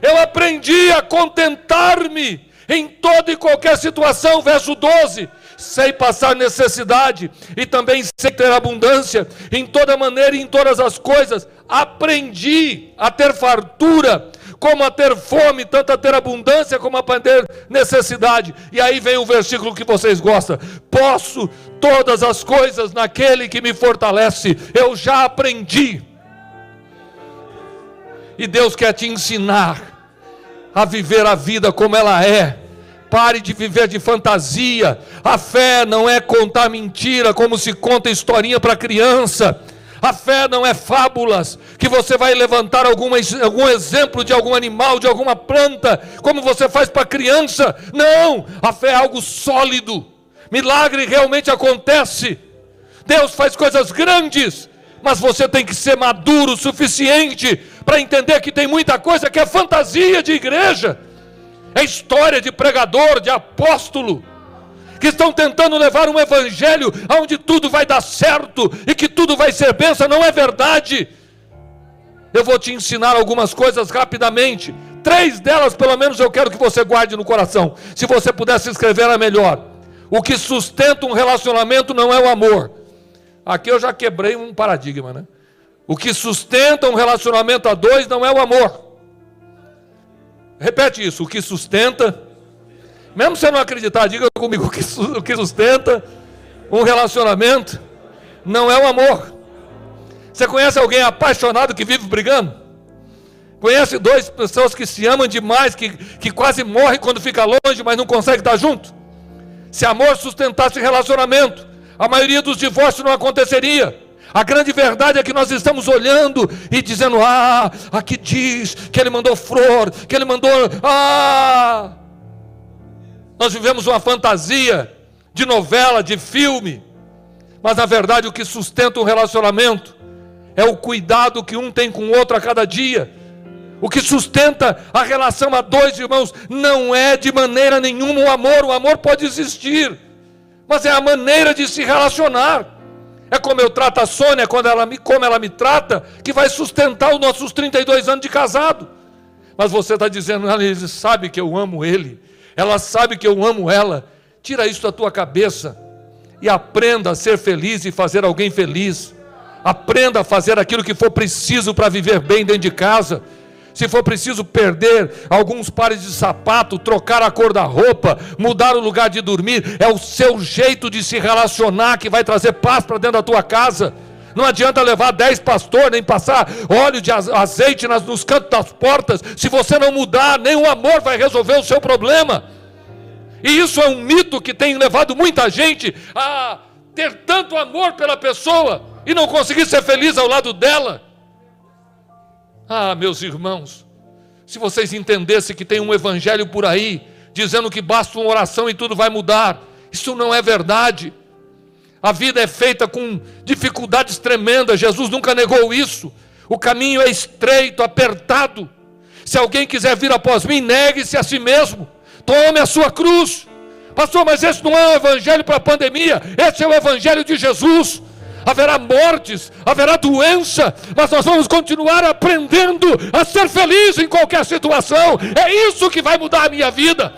Eu 0.00 0.16
aprendi 0.18 0.92
a 0.92 1.02
contentar-me 1.02 2.46
em 2.68 2.86
toda 2.86 3.32
e 3.32 3.36
qualquer 3.36 3.76
situação, 3.76 4.42
verso 4.42 4.76
12 4.76 5.28
sei 5.56 5.92
passar 5.92 6.36
necessidade 6.36 7.30
e 7.56 7.64
também 7.66 8.02
sei 8.18 8.30
ter 8.30 8.50
abundância 8.52 9.26
em 9.50 9.66
toda 9.66 9.96
maneira 9.96 10.36
e 10.36 10.40
em 10.40 10.46
todas 10.46 10.78
as 10.78 10.98
coisas. 10.98 11.48
Aprendi 11.68 12.92
a 12.96 13.10
ter 13.10 13.34
fartura, 13.34 14.30
como 14.58 14.84
a 14.84 14.90
ter 14.90 15.16
fome, 15.16 15.64
tanto 15.64 15.92
a 15.92 15.98
ter 15.98 16.14
abundância 16.14 16.78
como 16.78 16.96
a 16.96 17.02
ter 17.02 17.48
necessidade. 17.68 18.54
E 18.72 18.80
aí 18.80 19.00
vem 19.00 19.16
o 19.16 19.26
versículo 19.26 19.74
que 19.74 19.84
vocês 19.84 20.20
gostam: 20.20 20.58
posso 20.90 21.48
todas 21.80 22.22
as 22.22 22.42
coisas 22.42 22.92
naquele 22.92 23.48
que 23.48 23.60
me 23.60 23.74
fortalece. 23.74 24.56
Eu 24.74 24.96
já 24.96 25.24
aprendi. 25.24 26.02
E 28.38 28.46
Deus 28.46 28.76
quer 28.76 28.92
te 28.92 29.06
ensinar 29.06 29.80
a 30.74 30.84
viver 30.84 31.24
a 31.24 31.34
vida 31.34 31.72
como 31.72 31.96
ela 31.96 32.24
é. 32.24 32.65
Pare 33.16 33.40
de 33.40 33.54
viver 33.54 33.88
de 33.88 33.98
fantasia. 33.98 34.98
A 35.24 35.38
fé 35.38 35.86
não 35.86 36.06
é 36.06 36.20
contar 36.20 36.68
mentira 36.68 37.32
como 37.32 37.56
se 37.56 37.72
conta 37.72 38.10
historinha 38.10 38.60
para 38.60 38.76
criança. 38.76 39.58
A 40.02 40.12
fé 40.12 40.46
não 40.46 40.66
é 40.66 40.74
fábulas, 40.74 41.58
que 41.78 41.88
você 41.88 42.18
vai 42.18 42.34
levantar 42.34 42.84
alguma, 42.84 43.16
algum 43.42 43.66
exemplo 43.68 44.22
de 44.22 44.34
algum 44.34 44.54
animal, 44.54 45.00
de 45.00 45.06
alguma 45.06 45.34
planta, 45.34 45.98
como 46.20 46.42
você 46.42 46.68
faz 46.68 46.90
para 46.90 47.06
criança. 47.06 47.74
Não, 47.94 48.44
a 48.60 48.70
fé 48.70 48.88
é 48.88 48.96
algo 48.96 49.22
sólido. 49.22 50.04
Milagre 50.50 51.06
realmente 51.06 51.50
acontece. 51.50 52.38
Deus 53.06 53.32
faz 53.32 53.56
coisas 53.56 53.92
grandes, 53.92 54.68
mas 55.02 55.18
você 55.18 55.48
tem 55.48 55.64
que 55.64 55.74
ser 55.74 55.96
maduro 55.96 56.52
o 56.52 56.56
suficiente 56.58 57.58
para 57.82 57.98
entender 57.98 58.38
que 58.42 58.52
tem 58.52 58.66
muita 58.66 58.98
coisa 58.98 59.30
que 59.30 59.38
é 59.38 59.46
fantasia 59.46 60.22
de 60.22 60.32
igreja, 60.32 61.00
é 61.76 61.84
história 61.84 62.40
de 62.40 62.50
pregador, 62.50 63.20
de 63.20 63.28
apóstolo, 63.28 64.24
que 64.98 65.08
estão 65.08 65.30
tentando 65.30 65.76
levar 65.76 66.08
um 66.08 66.18
evangelho 66.18 66.90
onde 67.20 67.36
tudo 67.36 67.68
vai 67.68 67.84
dar 67.84 68.00
certo 68.00 68.72
e 68.86 68.94
que 68.94 69.10
tudo 69.10 69.36
vai 69.36 69.52
ser 69.52 69.74
benção, 69.74 70.08
não 70.08 70.24
é 70.24 70.32
verdade. 70.32 71.06
Eu 72.32 72.42
vou 72.42 72.58
te 72.58 72.72
ensinar 72.72 73.14
algumas 73.14 73.52
coisas 73.52 73.90
rapidamente. 73.90 74.74
Três 75.02 75.38
delas, 75.38 75.76
pelo 75.76 75.96
menos, 75.98 76.18
eu 76.18 76.30
quero 76.30 76.50
que 76.50 76.56
você 76.56 76.82
guarde 76.82 77.14
no 77.14 77.26
coração. 77.26 77.74
Se 77.94 78.06
você 78.06 78.32
pudesse 78.32 78.70
escrever, 78.70 79.02
era 79.02 79.18
melhor. 79.18 79.62
O 80.10 80.22
que 80.22 80.38
sustenta 80.38 81.04
um 81.04 81.12
relacionamento 81.12 81.92
não 81.92 82.12
é 82.12 82.18
o 82.18 82.28
amor. 82.28 82.70
Aqui 83.44 83.70
eu 83.70 83.78
já 83.78 83.92
quebrei 83.92 84.34
um 84.34 84.54
paradigma, 84.54 85.12
né? 85.12 85.24
O 85.86 85.94
que 85.94 86.14
sustenta 86.14 86.88
um 86.88 86.94
relacionamento 86.94 87.68
a 87.68 87.74
dois 87.74 88.08
não 88.08 88.24
é 88.24 88.32
o 88.32 88.40
amor. 88.40 88.85
Repete 90.58 91.06
isso. 91.06 91.24
O 91.24 91.26
que 91.26 91.40
sustenta, 91.42 92.20
mesmo 93.14 93.36
se 93.36 93.40
você 93.40 93.50
não 93.50 93.60
acreditar, 93.60 94.06
diga 94.06 94.26
comigo: 94.36 94.66
o 94.66 95.22
que 95.22 95.36
sustenta 95.36 96.04
um 96.70 96.82
relacionamento 96.82 97.80
não 98.44 98.70
é 98.70 98.78
o 98.78 98.86
amor. 98.86 99.34
Você 100.32 100.46
conhece 100.46 100.78
alguém 100.78 101.02
apaixonado 101.02 101.74
que 101.74 101.84
vive 101.84 102.06
brigando? 102.06 102.54
Conhece 103.60 103.98
duas 103.98 104.28
pessoas 104.28 104.74
que 104.74 104.86
se 104.86 105.06
amam 105.06 105.26
demais, 105.26 105.74
que, 105.74 105.88
que 105.88 106.30
quase 106.30 106.62
morrem 106.62 106.98
quando 106.98 107.20
fica 107.20 107.44
longe, 107.44 107.82
mas 107.82 107.96
não 107.96 108.04
consegue 108.04 108.40
estar 108.40 108.56
junto? 108.56 108.94
Se 109.72 109.86
amor 109.86 110.16
sustentasse 110.16 110.78
relacionamento, 110.78 111.66
a 111.98 112.06
maioria 112.06 112.42
dos 112.42 112.58
divórcios 112.58 113.04
não 113.04 113.12
aconteceria. 113.12 114.05
A 114.36 114.42
grande 114.42 114.70
verdade 114.70 115.18
é 115.18 115.22
que 115.22 115.32
nós 115.32 115.50
estamos 115.50 115.88
olhando 115.88 116.46
e 116.70 116.82
dizendo: 116.82 117.22
Ah, 117.22 117.72
aqui 117.90 118.18
diz 118.18 118.74
que 118.74 119.00
ele 119.00 119.08
mandou 119.08 119.34
flor, 119.34 119.90
que 119.90 120.14
ele 120.14 120.26
mandou. 120.26 120.50
Ah! 120.82 121.92
Nós 123.40 123.54
vivemos 123.54 123.86
uma 123.86 123.98
fantasia 123.98 124.94
de 125.32 125.46
novela, 125.46 126.02
de 126.02 126.18
filme, 126.18 126.84
mas 127.62 127.78
na 127.78 127.86
verdade 127.86 128.28
o 128.28 128.32
que 128.32 128.44
sustenta 128.44 129.00
um 129.00 129.04
relacionamento 129.04 129.96
é 130.54 130.64
o 130.64 130.76
cuidado 130.76 131.42
que 131.42 131.56
um 131.56 131.72
tem 131.72 131.90
com 131.90 132.02
o 132.02 132.18
outro 132.18 132.36
a 132.36 132.40
cada 132.40 132.66
dia. 132.66 133.10
O 133.80 133.88
que 133.88 134.02
sustenta 134.02 134.84
a 134.92 135.02
relação 135.02 135.54
a 135.54 135.62
dois 135.62 135.98
irmãos 135.98 136.34
não 136.50 136.94
é 136.94 137.16
de 137.16 137.32
maneira 137.32 137.80
nenhuma 137.80 138.20
o 138.20 138.30
amor, 138.30 138.66
o 138.66 138.72
amor 138.72 138.98
pode 138.98 139.24
existir, 139.24 139.98
mas 140.68 140.84
é 140.84 140.90
a 140.90 141.00
maneira 141.00 141.54
de 141.54 141.66
se 141.66 141.82
relacionar. 141.82 142.75
É 143.30 143.38
como 143.38 143.60
eu 143.60 143.70
trato 143.70 144.00
a 144.00 144.06
Sônia, 144.06 144.46
quando 144.46 144.66
ela 144.66 144.86
me, 144.86 144.98
como 144.98 145.24
ela 145.24 145.38
me 145.38 145.48
trata, 145.48 146.04
que 146.22 146.32
vai 146.32 146.48
sustentar 146.48 147.12
os 147.12 147.20
nossos 147.20 147.52
32 147.52 148.08
anos 148.08 148.20
de 148.20 148.28
casado. 148.28 148.88
Mas 149.56 149.72
você 149.72 149.94
está 149.94 150.08
dizendo, 150.08 150.48
ela 150.48 150.74
sabe 150.86 151.28
que 151.28 151.40
eu 151.40 151.56
amo 151.56 151.84
ele, 151.84 152.20
ela 152.54 152.78
sabe 152.78 153.16
que 153.16 153.26
eu 153.26 153.44
amo 153.44 153.70
ela. 153.70 154.06
Tira 154.42 154.66
isso 154.66 154.82
da 154.82 154.92
tua 154.92 155.10
cabeça 155.10 155.76
e 156.40 156.48
aprenda 156.48 157.10
a 157.10 157.14
ser 157.14 157.36
feliz 157.36 157.84
e 157.84 157.90
fazer 157.90 158.24
alguém 158.24 158.50
feliz. 158.50 159.14
Aprenda 159.64 160.20
a 160.20 160.24
fazer 160.24 160.58
aquilo 160.58 160.84
que 160.84 160.94
for 160.94 161.10
preciso 161.10 161.74
para 161.74 161.88
viver 161.88 162.20
bem 162.20 162.44
dentro 162.44 162.62
de 162.62 162.70
casa 162.70 163.22
se 163.76 163.86
for 163.88 164.02
preciso 164.02 164.42
perder 164.42 165.26
alguns 165.28 165.68
pares 165.68 166.00
de 166.00 166.10
sapato, 166.10 166.78
trocar 166.78 167.20
a 167.20 167.30
cor 167.30 167.52
da 167.52 167.64
roupa, 167.64 168.18
mudar 168.38 168.74
o 168.74 168.80
lugar 168.80 169.10
de 169.10 169.20
dormir, 169.20 169.76
é 169.78 169.86
o 169.86 169.98
seu 169.98 170.40
jeito 170.40 170.88
de 170.88 171.04
se 171.04 171.18
relacionar 171.18 171.98
que 171.98 172.08
vai 172.08 172.24
trazer 172.24 172.54
paz 172.54 172.86
para 172.86 172.96
dentro 172.96 173.18
da 173.18 173.22
tua 173.22 173.42
casa. 173.42 173.92
Não 174.34 174.46
adianta 174.46 174.80
levar 174.80 175.10
dez 175.10 175.38
pastores, 175.38 175.90
nem 175.90 176.02
passar 176.02 176.48
óleo 176.70 177.02
de 177.02 177.12
azeite 177.12 177.86
nos 177.86 178.24
cantos 178.24 178.48
das 178.48 178.72
portas, 178.72 179.20
se 179.36 179.50
você 179.50 179.78
não 179.78 179.92
mudar, 179.92 180.38
nem 180.38 180.56
o 180.56 180.66
amor 180.70 181.02
vai 181.02 181.18
resolver 181.18 181.58
o 181.58 181.62
seu 181.62 181.78
problema. 181.78 182.44
E 183.44 183.58
isso 183.58 183.78
é 183.82 183.88
um 183.90 184.00
mito 184.00 184.40
que 184.40 184.54
tem 184.54 184.78
levado 184.78 185.14
muita 185.14 185.50
gente 185.50 185.94
a 186.14 186.60
ter 186.94 187.12
tanto 187.26 187.54
amor 187.58 187.92
pela 187.92 188.16
pessoa 188.16 188.80
e 189.04 189.12
não 189.12 189.28
conseguir 189.28 189.66
ser 189.66 189.82
feliz 189.82 190.16
ao 190.16 190.26
lado 190.26 190.54
dela. 190.54 191.05
Ah, 192.68 192.96
meus 192.96 193.22
irmãos, 193.22 193.86
se 194.44 194.58
vocês 194.58 194.92
entendessem 194.92 195.54
que 195.54 195.64
tem 195.64 195.78
um 195.78 195.94
evangelho 195.94 196.48
por 196.48 196.66
aí, 196.66 197.00
dizendo 197.32 197.70
que 197.70 197.80
basta 197.80 198.18
uma 198.18 198.28
oração 198.28 198.68
e 198.68 198.74
tudo 198.74 198.96
vai 198.96 199.08
mudar, 199.08 199.62
isso 199.92 200.16
não 200.16 200.34
é 200.34 200.42
verdade. 200.42 201.12
A 202.02 202.10
vida 202.10 202.40
é 202.40 202.46
feita 202.48 202.88
com 202.88 203.20
dificuldades 203.44 204.18
tremendas, 204.18 204.80
Jesus 204.80 205.08
nunca 205.08 205.32
negou 205.32 205.72
isso. 205.72 206.12
O 206.48 206.58
caminho 206.58 207.00
é 207.00 207.08
estreito, 207.08 207.84
apertado. 207.84 208.68
Se 209.24 209.38
alguém 209.38 209.64
quiser 209.64 209.96
vir 209.96 210.10
após 210.10 210.44
mim, 210.44 210.60
negue-se 210.60 211.16
a 211.16 211.22
si 211.22 211.38
mesmo, 211.38 211.88
tome 212.24 212.58
a 212.58 212.66
sua 212.66 212.90
cruz. 212.90 213.46
Pastor, 213.94 214.24
mas 214.24 214.42
esse 214.42 214.62
não 214.62 214.76
é 214.76 214.88
o 214.88 214.96
evangelho 214.96 215.44
para 215.44 215.56
a 215.56 215.60
pandemia, 215.60 216.20
esse 216.36 216.64
é 216.64 216.66
o 216.66 216.74
evangelho 216.74 217.24
de 217.24 217.36
Jesus 217.36 218.02
haverá 218.46 218.78
mortes, 218.78 219.50
haverá 219.64 219.96
doença, 219.96 220.72
mas 220.96 221.10
nós 221.10 221.24
vamos 221.24 221.48
continuar 221.48 222.04
aprendendo 222.04 222.86
a 223.12 223.24
ser 223.24 223.48
feliz 223.48 223.98
em 223.98 224.06
qualquer 224.06 224.44
situação. 224.46 225.18
É 225.34 225.52
isso 225.68 225.90
que 225.90 226.00
vai 226.00 226.16
mudar 226.16 226.46
a 226.46 226.48
minha 226.48 226.70
vida. 226.70 227.12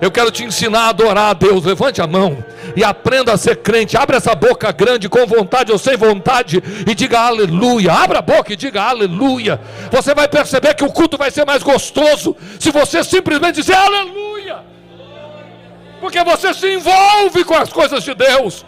Eu 0.00 0.10
quero 0.10 0.32
te 0.32 0.42
ensinar 0.42 0.86
a 0.86 0.88
adorar 0.88 1.30
a 1.30 1.32
Deus. 1.32 1.64
Levante 1.64 2.02
a 2.02 2.06
mão 2.06 2.44
e 2.74 2.82
aprenda 2.82 3.32
a 3.32 3.36
ser 3.36 3.56
crente. 3.56 3.96
Abre 3.96 4.16
essa 4.16 4.34
boca 4.34 4.72
grande, 4.72 5.08
com 5.08 5.24
vontade 5.26 5.70
ou 5.70 5.78
sem 5.78 5.96
vontade, 5.96 6.62
e 6.86 6.94
diga 6.94 7.20
aleluia. 7.20 7.92
Abra 7.92 8.18
a 8.18 8.22
boca 8.22 8.52
e 8.52 8.56
diga 8.56 8.82
aleluia. 8.82 9.60
Você 9.92 10.12
vai 10.12 10.26
perceber 10.26 10.74
que 10.74 10.84
o 10.84 10.90
culto 10.90 11.16
vai 11.16 11.30
ser 11.30 11.46
mais 11.46 11.62
gostoso 11.62 12.34
se 12.58 12.70
você 12.70 13.04
simplesmente 13.04 13.56
dizer 13.56 13.74
aleluia 13.76 14.31
porque 16.02 16.24
você 16.24 16.52
se 16.52 16.68
envolve 16.74 17.44
com 17.44 17.54
as 17.54 17.72
coisas 17.72 18.02
de 18.02 18.12
Deus. 18.12 18.66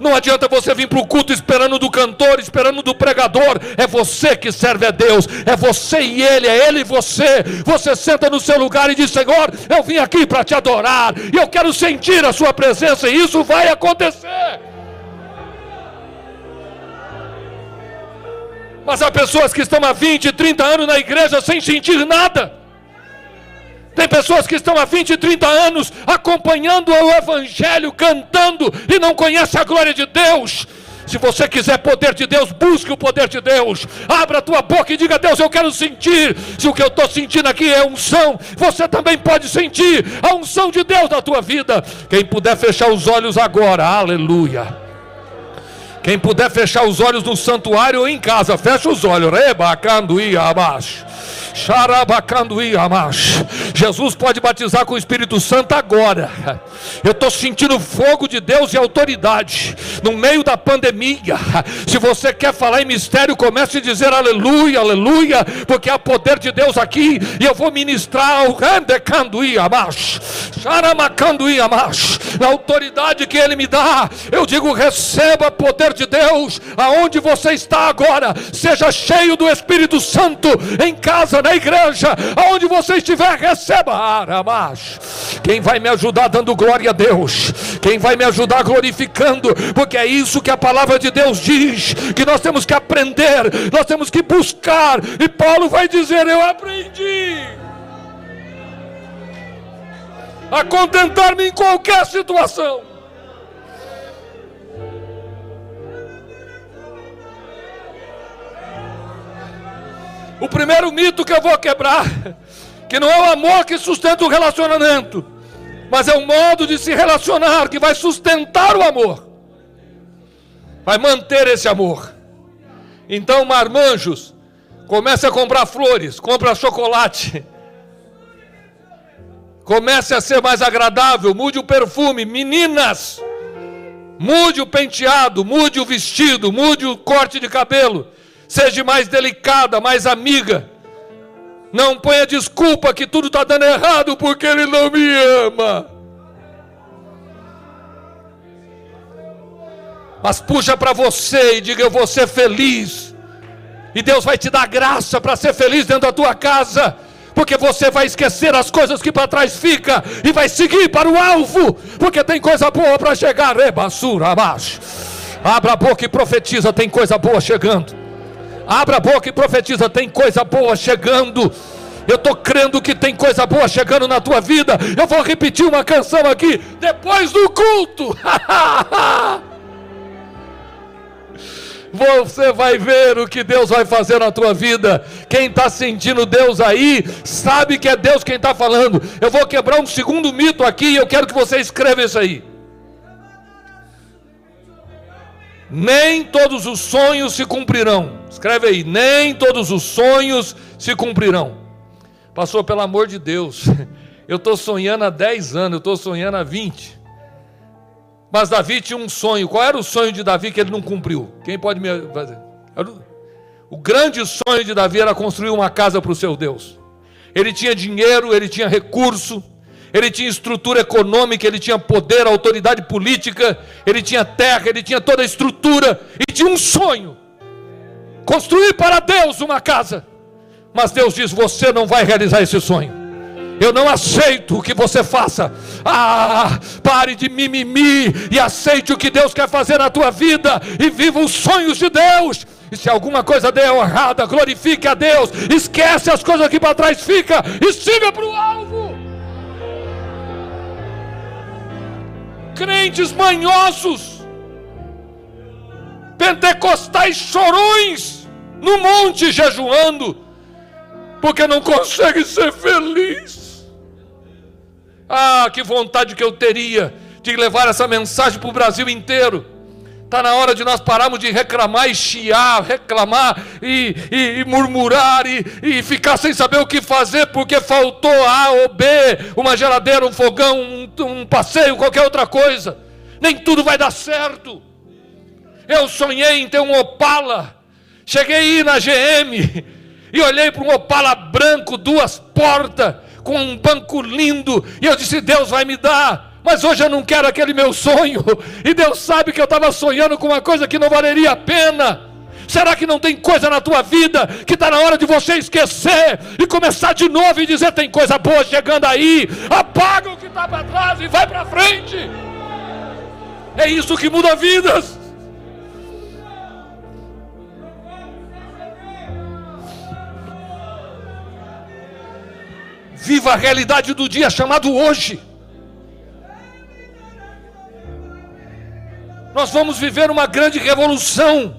Não 0.00 0.12
adianta 0.12 0.48
você 0.48 0.74
vir 0.74 0.88
para 0.88 0.98
o 0.98 1.06
culto 1.06 1.32
esperando 1.32 1.78
do 1.78 1.88
cantor, 1.88 2.40
esperando 2.40 2.82
do 2.82 2.92
pregador. 2.92 3.60
É 3.76 3.86
você 3.86 4.36
que 4.36 4.50
serve 4.50 4.84
a 4.86 4.90
Deus. 4.90 5.24
É 5.46 5.54
você 5.54 6.00
e 6.00 6.20
Ele, 6.20 6.48
é 6.48 6.66
Ele 6.66 6.80
e 6.80 6.84
você. 6.84 7.44
Você 7.64 7.94
senta 7.94 8.28
no 8.28 8.40
seu 8.40 8.58
lugar 8.58 8.90
e 8.90 8.96
diz: 8.96 9.12
Senhor, 9.12 9.52
eu 9.70 9.84
vim 9.84 9.98
aqui 9.98 10.26
para 10.26 10.42
te 10.42 10.52
adorar. 10.52 11.14
E 11.32 11.36
eu 11.36 11.46
quero 11.46 11.72
sentir 11.72 12.24
a 12.24 12.32
Sua 12.32 12.52
presença. 12.52 13.08
E 13.08 13.14
isso 13.14 13.44
vai 13.44 13.68
acontecer. 13.68 14.58
Mas 18.84 19.00
há 19.00 19.12
pessoas 19.12 19.52
que 19.52 19.62
estão 19.62 19.78
há 19.84 19.92
20, 19.92 20.32
30 20.32 20.64
anos 20.64 20.86
na 20.88 20.98
igreja 20.98 21.40
sem 21.40 21.60
sentir 21.60 22.04
nada. 22.04 22.61
Tem 23.94 24.08
pessoas 24.08 24.46
que 24.46 24.54
estão 24.54 24.76
há 24.76 24.84
20, 24.84 25.16
30 25.16 25.46
anos 25.46 25.92
acompanhando 26.06 26.90
o 26.90 27.10
Evangelho, 27.10 27.92
cantando 27.92 28.72
e 28.88 28.98
não 28.98 29.14
conhecem 29.14 29.60
a 29.60 29.64
glória 29.64 29.92
de 29.92 30.06
Deus. 30.06 30.66
Se 31.06 31.18
você 31.18 31.46
quiser 31.48 31.78
poder 31.78 32.14
de 32.14 32.26
Deus, 32.26 32.52
busque 32.52 32.92
o 32.92 32.96
poder 32.96 33.28
de 33.28 33.40
Deus. 33.40 33.86
Abra 34.08 34.38
a 34.38 34.42
tua 34.42 34.62
boca 34.62 34.92
e 34.92 34.96
diga: 34.96 35.18
Deus, 35.18 35.38
eu 35.38 35.50
quero 35.50 35.70
sentir. 35.70 36.36
Se 36.58 36.68
o 36.68 36.72
que 36.72 36.82
eu 36.82 36.86
estou 36.86 37.08
sentindo 37.08 37.48
aqui 37.48 37.72
é 37.72 37.84
unção, 37.86 38.38
você 38.56 38.88
também 38.88 39.18
pode 39.18 39.48
sentir 39.48 40.04
a 40.22 40.34
unção 40.34 40.70
de 40.70 40.82
Deus 40.84 41.10
na 41.10 41.20
tua 41.20 41.42
vida. 41.42 41.84
Quem 42.08 42.24
puder 42.24 42.56
fechar 42.56 42.90
os 42.90 43.06
olhos 43.06 43.36
agora, 43.36 43.84
aleluia. 43.84 44.74
Quem 46.02 46.18
puder 46.18 46.50
fechar 46.50 46.84
os 46.84 46.98
olhos 46.98 47.22
no 47.22 47.36
santuário 47.36 48.00
ou 48.00 48.08
em 48.08 48.18
casa, 48.18 48.56
fecha 48.58 48.88
os 48.88 49.04
olhos. 49.04 49.30
Reba, 49.30 49.74
canduia, 49.76 50.42
abaixo. 50.42 51.04
Jesus 53.74 54.14
pode 54.14 54.40
batizar 54.40 54.84
com 54.84 54.94
o 54.94 54.98
Espírito 54.98 55.40
Santo 55.40 55.74
agora. 55.74 56.30
Eu 57.02 57.12
estou 57.12 57.30
sentindo 57.30 57.78
fogo 57.78 58.28
de 58.28 58.40
Deus 58.40 58.72
e 58.72 58.76
autoridade 58.76 59.76
no 60.02 60.12
meio 60.12 60.42
da 60.42 60.56
pandemia. 60.56 61.36
Se 61.86 61.98
você 61.98 62.32
quer 62.32 62.52
falar 62.52 62.82
em 62.82 62.86
mistério, 62.86 63.36
comece 63.36 63.78
a 63.78 63.80
dizer 63.80 64.12
aleluia, 64.12 64.80
aleluia, 64.80 65.44
porque 65.66 65.90
há 65.90 65.98
poder 65.98 66.38
de 66.38 66.52
Deus 66.52 66.76
aqui 66.76 67.18
e 67.40 67.44
eu 67.44 67.54
vou 67.54 67.70
ministrar 67.70 68.48
o 68.48 68.54
na 72.38 72.46
autoridade 72.46 73.26
que 73.26 73.36
Ele 73.36 73.56
me 73.56 73.66
dá. 73.66 74.08
Eu 74.30 74.46
digo: 74.46 74.72
receba 74.72 75.50
poder 75.50 75.92
de 75.92 76.06
Deus 76.06 76.60
aonde 76.76 77.20
você 77.20 77.52
está 77.52 77.88
agora. 77.88 78.34
Seja 78.52 78.90
cheio 78.90 79.36
do 79.36 79.48
Espírito 79.48 80.00
Santo 80.00 80.48
em 80.84 80.94
casa, 80.94 81.41
na 81.42 81.54
igreja, 81.54 82.16
aonde 82.36 82.66
você 82.66 82.94
estiver, 82.96 83.38
receba. 83.38 84.26
Quem 85.42 85.60
vai 85.60 85.78
me 85.78 85.88
ajudar 85.88 86.28
dando 86.28 86.54
glória 86.54 86.90
a 86.90 86.92
Deus? 86.92 87.52
Quem 87.80 87.98
vai 87.98 88.16
me 88.16 88.24
ajudar 88.24 88.62
glorificando? 88.62 89.54
Porque 89.74 89.96
é 89.96 90.06
isso 90.06 90.40
que 90.40 90.50
a 90.50 90.56
palavra 90.56 90.98
de 90.98 91.10
Deus 91.10 91.38
diz: 91.38 91.94
que 92.14 92.24
nós 92.24 92.40
temos 92.40 92.64
que 92.64 92.74
aprender, 92.74 93.50
nós 93.72 93.84
temos 93.84 94.08
que 94.08 94.22
buscar. 94.22 95.00
E 95.20 95.28
Paulo 95.28 95.68
vai 95.68 95.88
dizer: 95.88 96.26
Eu 96.26 96.42
aprendi 96.42 97.36
a 100.50 100.64
contentar-me 100.64 101.48
em 101.48 101.52
qualquer 101.52 102.04
situação. 102.06 102.91
O 110.42 110.48
primeiro 110.48 110.90
mito 110.90 111.24
que 111.24 111.32
eu 111.32 111.40
vou 111.40 111.56
quebrar, 111.56 112.04
que 112.88 112.98
não 112.98 113.08
é 113.08 113.20
o 113.20 113.32
amor 113.32 113.64
que 113.64 113.78
sustenta 113.78 114.24
o 114.24 114.28
relacionamento, 114.28 115.24
mas 115.88 116.08
é 116.08 116.16
o 116.16 116.26
modo 116.26 116.66
de 116.66 116.78
se 116.78 116.92
relacionar 116.92 117.68
que 117.68 117.78
vai 117.78 117.94
sustentar 117.94 118.76
o 118.76 118.82
amor, 118.82 119.24
vai 120.84 120.98
manter 120.98 121.46
esse 121.46 121.68
amor. 121.68 122.12
Então, 123.08 123.44
marmanjos, 123.44 124.34
comece 124.88 125.24
a 125.24 125.30
comprar 125.30 125.64
flores, 125.64 126.18
compra 126.18 126.56
chocolate, 126.56 127.46
comece 129.62 130.12
a 130.12 130.20
ser 130.20 130.42
mais 130.42 130.60
agradável, 130.60 131.32
mude 131.36 131.60
o 131.60 131.64
perfume, 131.64 132.24
meninas, 132.24 133.22
mude 134.18 134.60
o 134.60 134.66
penteado, 134.66 135.44
mude 135.44 135.78
o 135.78 135.84
vestido, 135.84 136.50
mude 136.50 136.84
o 136.84 136.96
corte 136.96 137.38
de 137.38 137.48
cabelo 137.48 138.08
seja 138.52 138.84
mais 138.84 139.08
delicada, 139.08 139.80
mais 139.80 140.06
amiga. 140.06 140.68
Não 141.72 141.98
ponha 141.98 142.26
desculpa 142.26 142.92
que 142.92 143.06
tudo 143.06 143.28
está 143.28 143.44
dando 143.44 143.64
errado 143.64 144.14
porque 144.14 144.44
ele 144.46 144.66
não 144.66 144.90
me 144.90 145.08
ama. 145.46 145.86
Mas 150.22 150.38
puxa 150.42 150.76
para 150.76 150.92
você 150.92 151.56
e 151.56 151.60
diga: 151.62 151.82
Eu 151.82 151.90
vou 151.90 152.06
ser 152.06 152.26
feliz. 152.28 153.14
E 153.94 154.02
Deus 154.02 154.22
vai 154.22 154.36
te 154.36 154.50
dar 154.50 154.66
graça 154.68 155.18
para 155.18 155.34
ser 155.34 155.54
feliz 155.54 155.86
dentro 155.86 156.02
da 156.02 156.12
tua 156.12 156.34
casa. 156.34 156.94
Porque 157.34 157.56
você 157.56 157.90
vai 157.90 158.04
esquecer 158.04 158.54
as 158.54 158.70
coisas 158.70 159.00
que 159.00 159.10
para 159.10 159.26
trás 159.26 159.56
fica 159.56 160.04
e 160.22 160.30
vai 160.30 160.50
seguir 160.50 160.90
para 160.90 161.08
o 161.08 161.16
alvo, 161.16 161.72
porque 161.98 162.22
tem 162.22 162.38
coisa 162.38 162.70
boa 162.70 162.98
para 162.98 163.14
chegar, 163.14 163.56
rebassura 163.56 164.28
abaixo. 164.28 164.78
Abra 165.42 165.72
a 165.72 165.76
boca 165.76 166.04
e 166.04 166.08
profetiza, 166.08 166.74
tem 166.74 166.90
coisa 166.90 167.16
boa 167.16 167.40
chegando. 167.40 168.01
Abra 168.72 168.96
a 168.96 169.00
boca 169.00 169.28
e 169.28 169.32
profetiza: 169.32 169.90
tem 169.90 170.08
coisa 170.08 170.42
boa 170.44 170.74
chegando. 170.74 171.52
Eu 172.08 172.16
estou 172.16 172.34
crendo 172.34 172.80
que 172.80 172.94
tem 172.94 173.14
coisa 173.14 173.44
boa 173.46 173.68
chegando 173.68 174.08
na 174.08 174.18
tua 174.18 174.40
vida. 174.40 174.78
Eu 174.98 175.06
vou 175.06 175.20
repetir 175.22 175.66
uma 175.66 175.84
canção 175.84 176.20
aqui 176.26 176.58
depois 176.80 177.30
do 177.30 177.50
culto. 177.50 178.16
Você 181.92 182.50
vai 182.52 182.78
ver 182.78 183.18
o 183.18 183.28
que 183.28 183.44
Deus 183.44 183.68
vai 183.68 183.84
fazer 183.84 184.18
na 184.18 184.32
tua 184.32 184.54
vida. 184.54 185.04
Quem 185.28 185.48
está 185.48 185.68
sentindo 185.68 186.24
Deus 186.24 186.58
aí, 186.58 187.04
sabe 187.22 187.78
que 187.78 187.86
é 187.86 187.94
Deus 187.94 188.24
quem 188.24 188.36
está 188.36 188.54
falando. 188.54 189.02
Eu 189.20 189.30
vou 189.30 189.46
quebrar 189.46 189.78
um 189.78 189.86
segundo 189.86 190.32
mito 190.32 190.64
aqui 190.64 190.86
e 190.86 190.96
eu 190.96 191.06
quero 191.06 191.26
que 191.26 191.34
você 191.34 191.58
escreva 191.58 192.02
isso 192.02 192.18
aí. 192.18 192.51
Nem 195.72 196.22
todos 196.22 196.66
os 196.66 196.80
sonhos 196.80 197.32
se 197.32 197.46
cumprirão. 197.46 198.18
Escreve 198.30 198.66
aí, 198.66 198.84
nem 198.84 199.34
todos 199.34 199.70
os 199.70 199.82
sonhos 199.82 200.54
se 200.78 200.94
cumprirão. 200.94 201.56
Pastor, 202.34 202.62
pelo 202.62 202.82
amor 202.82 203.06
de 203.06 203.18
Deus, 203.18 203.64
eu 204.28 204.36
estou 204.36 204.54
sonhando 204.54 205.04
há 205.04 205.10
10 205.10 205.56
anos, 205.56 205.72
eu 205.72 205.78
estou 205.78 205.96
sonhando 205.96 206.36
há 206.36 206.42
20. 206.42 207.00
Mas 208.30 208.50
Davi 208.50 208.82
tinha 208.82 208.98
um 208.98 209.08
sonho. 209.08 209.48
Qual 209.48 209.64
era 209.64 209.78
o 209.78 209.82
sonho 209.82 210.12
de 210.12 210.22
Davi 210.22 210.52
que 210.52 210.60
ele 210.60 210.70
não 210.70 210.82
cumpriu? 210.82 211.32
Quem 211.42 211.58
pode 211.58 211.80
me 211.80 211.88
fazer? 212.12 212.38
O 213.70 213.78
grande 213.78 214.20
sonho 214.26 214.64
de 214.64 214.74
Davi 214.74 215.00
era 215.00 215.14
construir 215.14 215.50
uma 215.50 215.70
casa 215.70 216.02
para 216.02 216.12
o 216.12 216.14
seu 216.14 216.36
Deus. 216.36 216.78
Ele 217.34 217.50
tinha 217.50 217.74
dinheiro, 217.74 218.34
ele 218.34 218.48
tinha 218.48 218.68
recurso, 218.68 219.42
ele 219.92 220.10
tinha 220.10 220.28
estrutura 220.28 220.80
econômica, 220.80 221.46
ele 221.46 221.58
tinha 221.58 221.78
poder, 221.78 222.26
autoridade 222.26 222.82
política, 222.82 223.58
ele 223.84 224.00
tinha 224.02 224.24
terra, 224.24 224.68
ele 224.68 224.82
tinha 224.82 225.00
toda 225.00 225.22
a 225.22 225.24
estrutura 225.24 226.00
e 226.18 226.32
tinha 226.32 226.48
um 226.48 226.56
sonho 226.56 227.16
construir 228.24 228.74
para 228.74 229.00
Deus 229.00 229.40
uma 229.40 229.60
casa. 229.60 230.06
Mas 230.72 230.90
Deus 230.90 231.14
diz: 231.14 231.30
Você 231.30 231.72
não 231.72 231.86
vai 231.86 232.04
realizar 232.04 232.40
esse 232.40 232.60
sonho. 232.60 233.02
Eu 233.60 233.72
não 233.72 233.88
aceito 233.88 234.58
o 234.58 234.62
que 234.62 234.74
você 234.74 235.04
faça. 235.04 235.52
Ah, 235.84 236.58
pare 236.82 237.14
de 237.14 237.28
mimimi 237.28 238.12
e 238.30 238.40
aceite 238.40 238.92
o 238.92 238.96
que 238.96 239.10
Deus 239.10 239.32
quer 239.34 239.48
fazer 239.48 239.78
na 239.78 239.90
tua 239.90 240.10
vida 240.10 240.60
e 240.80 240.90
viva 240.90 241.20
os 241.20 241.30
sonhos 241.30 241.78
de 241.78 241.88
Deus. 241.88 242.46
E 242.72 242.76
se 242.76 242.88
alguma 242.88 243.22
coisa 243.22 243.52
der 243.52 243.72
errada, 243.72 244.24
glorifique 244.24 244.88
a 244.88 244.94
Deus. 244.94 245.30
Esquece 245.54 246.10
as 246.10 246.24
coisas 246.24 246.48
que 246.48 246.58
para 246.58 246.74
trás 246.74 247.02
fica 247.02 247.44
e 247.60 247.72
siga 247.72 248.10
para 248.10 248.24
o 248.24 248.34
alvo. 248.34 248.71
Crentes 252.62 253.10
manhosos 253.10 254.22
pentecostais 256.16 257.16
chorões 257.16 258.28
no 258.60 258.78
monte 258.78 259.32
jejuando, 259.32 260.16
porque 261.20 261.48
não 261.48 261.60
conseguem 261.60 262.24
ser 262.24 262.52
felizes. 262.52 263.66
Ah, 265.08 265.50
que 265.52 265.64
vontade 265.64 266.14
que 266.14 266.22
eu 266.22 266.30
teria 266.30 266.94
de 267.20 267.34
levar 267.34 267.66
essa 267.66 267.88
mensagem 267.88 268.38
para 268.38 268.48
o 268.48 268.52
Brasil 268.52 268.88
inteiro. 268.88 269.44
Está 270.12 270.22
na 270.22 270.34
hora 270.34 270.54
de 270.54 270.62
nós 270.62 270.78
pararmos 270.78 271.18
de 271.18 271.30
reclamar 271.30 271.88
e 271.88 271.94
chiar, 271.94 272.62
reclamar 272.62 273.34
e, 273.62 273.96
e, 274.10 274.40
e 274.40 274.44
murmurar 274.44 275.26
e, 275.26 275.42
e, 275.62 275.82
ficar 275.82 276.18
sem 276.18 276.34
saber 276.34 276.58
o 276.58 276.66
que 276.66 276.82
fazer 276.82 277.28
porque 277.28 277.58
faltou 277.62 278.12
A 278.28 278.50
ou 278.50 278.74
B, 278.74 278.84
uma 279.34 279.56
geladeira, 279.56 280.04
um 280.06 280.12
fogão, 280.12 280.60
um, 280.60 280.92
um 280.98 281.24
passeio, 281.24 281.78
qualquer 281.78 282.02
outra 282.02 282.26
coisa. 282.26 282.76
Nem 283.22 283.38
tudo 283.38 283.64
vai 283.64 283.78
dar 283.78 283.90
certo. 283.90 284.60
Eu 285.66 285.88
sonhei 285.88 286.42
em 286.42 286.46
ter 286.46 286.60
um 286.60 286.78
Opala. 286.78 287.56
Cheguei 288.04 288.36
aí 288.36 288.62
na 288.62 288.78
GM 288.78 289.64
e 290.12 290.20
olhei 290.20 290.52
para 290.52 290.62
um 290.62 290.74
Opala 290.74 291.14
branco, 291.14 291.78
duas 291.78 292.18
portas, 292.18 292.96
com 293.24 293.34
um 293.34 293.56
banco 293.56 294.02
lindo, 294.02 294.62
e 294.78 294.84
eu 294.84 294.94
disse: 294.94 295.22
Deus 295.22 295.48
vai 295.48 295.64
me 295.64 295.78
dar. 295.78 296.31
Mas 296.44 296.64
hoje 296.64 296.82
eu 296.82 296.90
não 296.90 297.04
quero 297.04 297.28
aquele 297.28 297.54
meu 297.54 297.72
sonho, 297.72 298.24
e 298.64 298.74
Deus 298.74 298.98
sabe 298.98 299.32
que 299.32 299.40
eu 299.40 299.44
estava 299.44 299.70
sonhando 299.70 300.18
com 300.18 300.26
uma 300.26 300.40
coisa 300.40 300.66
que 300.66 300.78
não 300.78 300.90
valeria 300.90 301.32
a 301.32 301.36
pena. 301.36 302.12
Será 302.48 302.74
que 302.74 302.86
não 302.86 302.98
tem 302.98 303.16
coisa 303.16 303.48
na 303.48 303.60
tua 303.60 303.82
vida 303.82 304.26
que 304.46 304.54
está 304.54 304.70
na 304.70 304.78
hora 304.80 304.98
de 304.98 305.06
você 305.06 305.34
esquecer 305.34 306.18
e 306.38 306.46
começar 306.46 306.92
de 306.92 307.08
novo 307.08 307.40
e 307.40 307.46
dizer: 307.46 307.72
tem 307.72 307.88
coisa 307.88 308.18
boa 308.18 308.44
chegando 308.44 308.84
aí? 308.84 309.28
Apaga 309.48 310.10
o 310.10 310.16
que 310.16 310.26
está 310.26 310.46
para 310.48 310.64
trás 310.64 311.00
e 311.00 311.08
vai 311.08 311.26
para 311.26 311.46
frente. 311.46 312.10
É 313.56 313.68
isso 313.68 313.96
que 313.96 314.10
muda 314.10 314.34
vidas. 314.34 314.98
Viva 322.96 323.32
a 323.32 323.36
realidade 323.36 323.94
do 323.94 324.08
dia 324.08 324.28
chamado 324.28 324.74
hoje. 324.74 325.31
Nós 329.34 329.50
vamos 329.50 329.78
viver 329.78 330.10
uma 330.10 330.26
grande 330.26 330.58
revolução, 330.58 331.56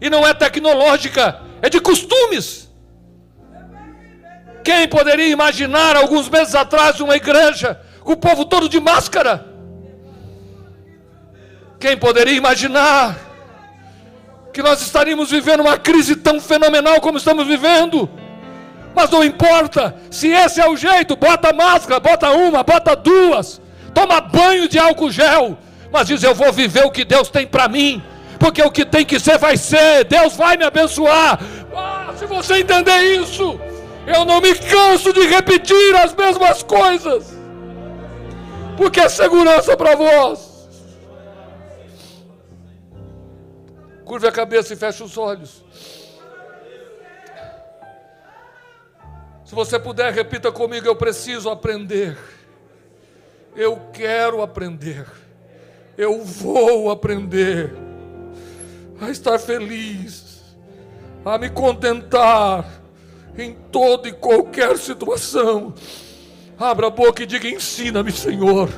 e 0.00 0.08
não 0.08 0.26
é 0.26 0.32
tecnológica, 0.32 1.40
é 1.60 1.68
de 1.68 1.80
costumes. 1.80 2.70
Quem 4.64 4.88
poderia 4.88 5.28
imaginar 5.28 5.96
alguns 5.96 6.28
meses 6.28 6.54
atrás 6.54 7.00
uma 7.00 7.16
igreja 7.16 7.80
com 8.02 8.12
o 8.12 8.16
povo 8.16 8.44
todo 8.44 8.68
de 8.68 8.80
máscara? 8.80 9.46
Quem 11.78 11.96
poderia 11.96 12.34
imaginar 12.34 13.18
que 14.52 14.62
nós 14.62 14.82
estaríamos 14.82 15.30
vivendo 15.30 15.60
uma 15.60 15.78
crise 15.78 16.16
tão 16.16 16.40
fenomenal 16.40 17.00
como 17.00 17.18
estamos 17.18 17.46
vivendo? 17.46 18.08
Mas 18.94 19.08
não 19.10 19.24
importa, 19.24 19.94
se 20.10 20.28
esse 20.28 20.60
é 20.60 20.68
o 20.68 20.76
jeito, 20.76 21.16
bota 21.16 21.52
máscara, 21.52 22.00
bota 22.00 22.30
uma, 22.30 22.62
bota 22.62 22.96
duas, 22.96 23.60
toma 23.94 24.20
banho 24.20 24.68
de 24.68 24.78
álcool 24.78 25.10
gel, 25.10 25.56
mas 25.92 26.06
diz: 26.06 26.22
Eu 26.22 26.34
vou 26.34 26.52
viver 26.52 26.84
o 26.84 26.90
que 26.90 27.04
Deus 27.04 27.28
tem 27.28 27.46
para 27.46 27.68
mim, 27.68 28.02
porque 28.38 28.62
o 28.62 28.70
que 28.70 28.84
tem 28.84 29.04
que 29.04 29.18
ser 29.18 29.38
vai 29.38 29.56
ser, 29.56 30.04
Deus 30.04 30.36
vai 30.36 30.56
me 30.56 30.64
abençoar. 30.64 31.40
Ah, 31.74 32.12
se 32.18 32.26
você 32.26 32.58
entender 32.58 32.98
isso, 33.20 33.58
eu 34.06 34.24
não 34.24 34.40
me 34.40 34.54
canso 34.54 35.12
de 35.12 35.26
repetir 35.26 35.94
as 35.96 36.14
mesmas 36.14 36.62
coisas, 36.62 37.36
porque 38.76 39.00
é 39.00 39.08
segurança 39.08 39.76
para 39.76 39.94
vós. 39.96 40.50
Curve 44.04 44.26
a 44.26 44.32
cabeça 44.32 44.72
e 44.72 44.76
feche 44.76 45.04
os 45.04 45.16
olhos. 45.16 45.62
Se 49.44 49.54
você 49.54 49.78
puder, 49.78 50.12
repita 50.12 50.50
comigo: 50.50 50.86
eu 50.86 50.96
preciso 50.96 51.50
aprender. 51.50 52.16
Eu 53.54 53.80
quero 53.92 54.42
aprender. 54.42 55.06
Eu 55.96 56.22
vou 56.24 56.90
aprender 56.90 57.72
a 59.00 59.10
estar 59.10 59.38
feliz, 59.38 60.40
a 61.24 61.38
me 61.38 61.50
contentar 61.50 62.80
em 63.36 63.54
toda 63.70 64.08
e 64.08 64.12
qualquer 64.12 64.76
situação. 64.78 65.74
Abra 66.58 66.88
a 66.88 66.90
boca 66.90 67.22
e 67.22 67.26
diga: 67.26 67.48
ensina-me, 67.48 68.12
Senhor. 68.12 68.68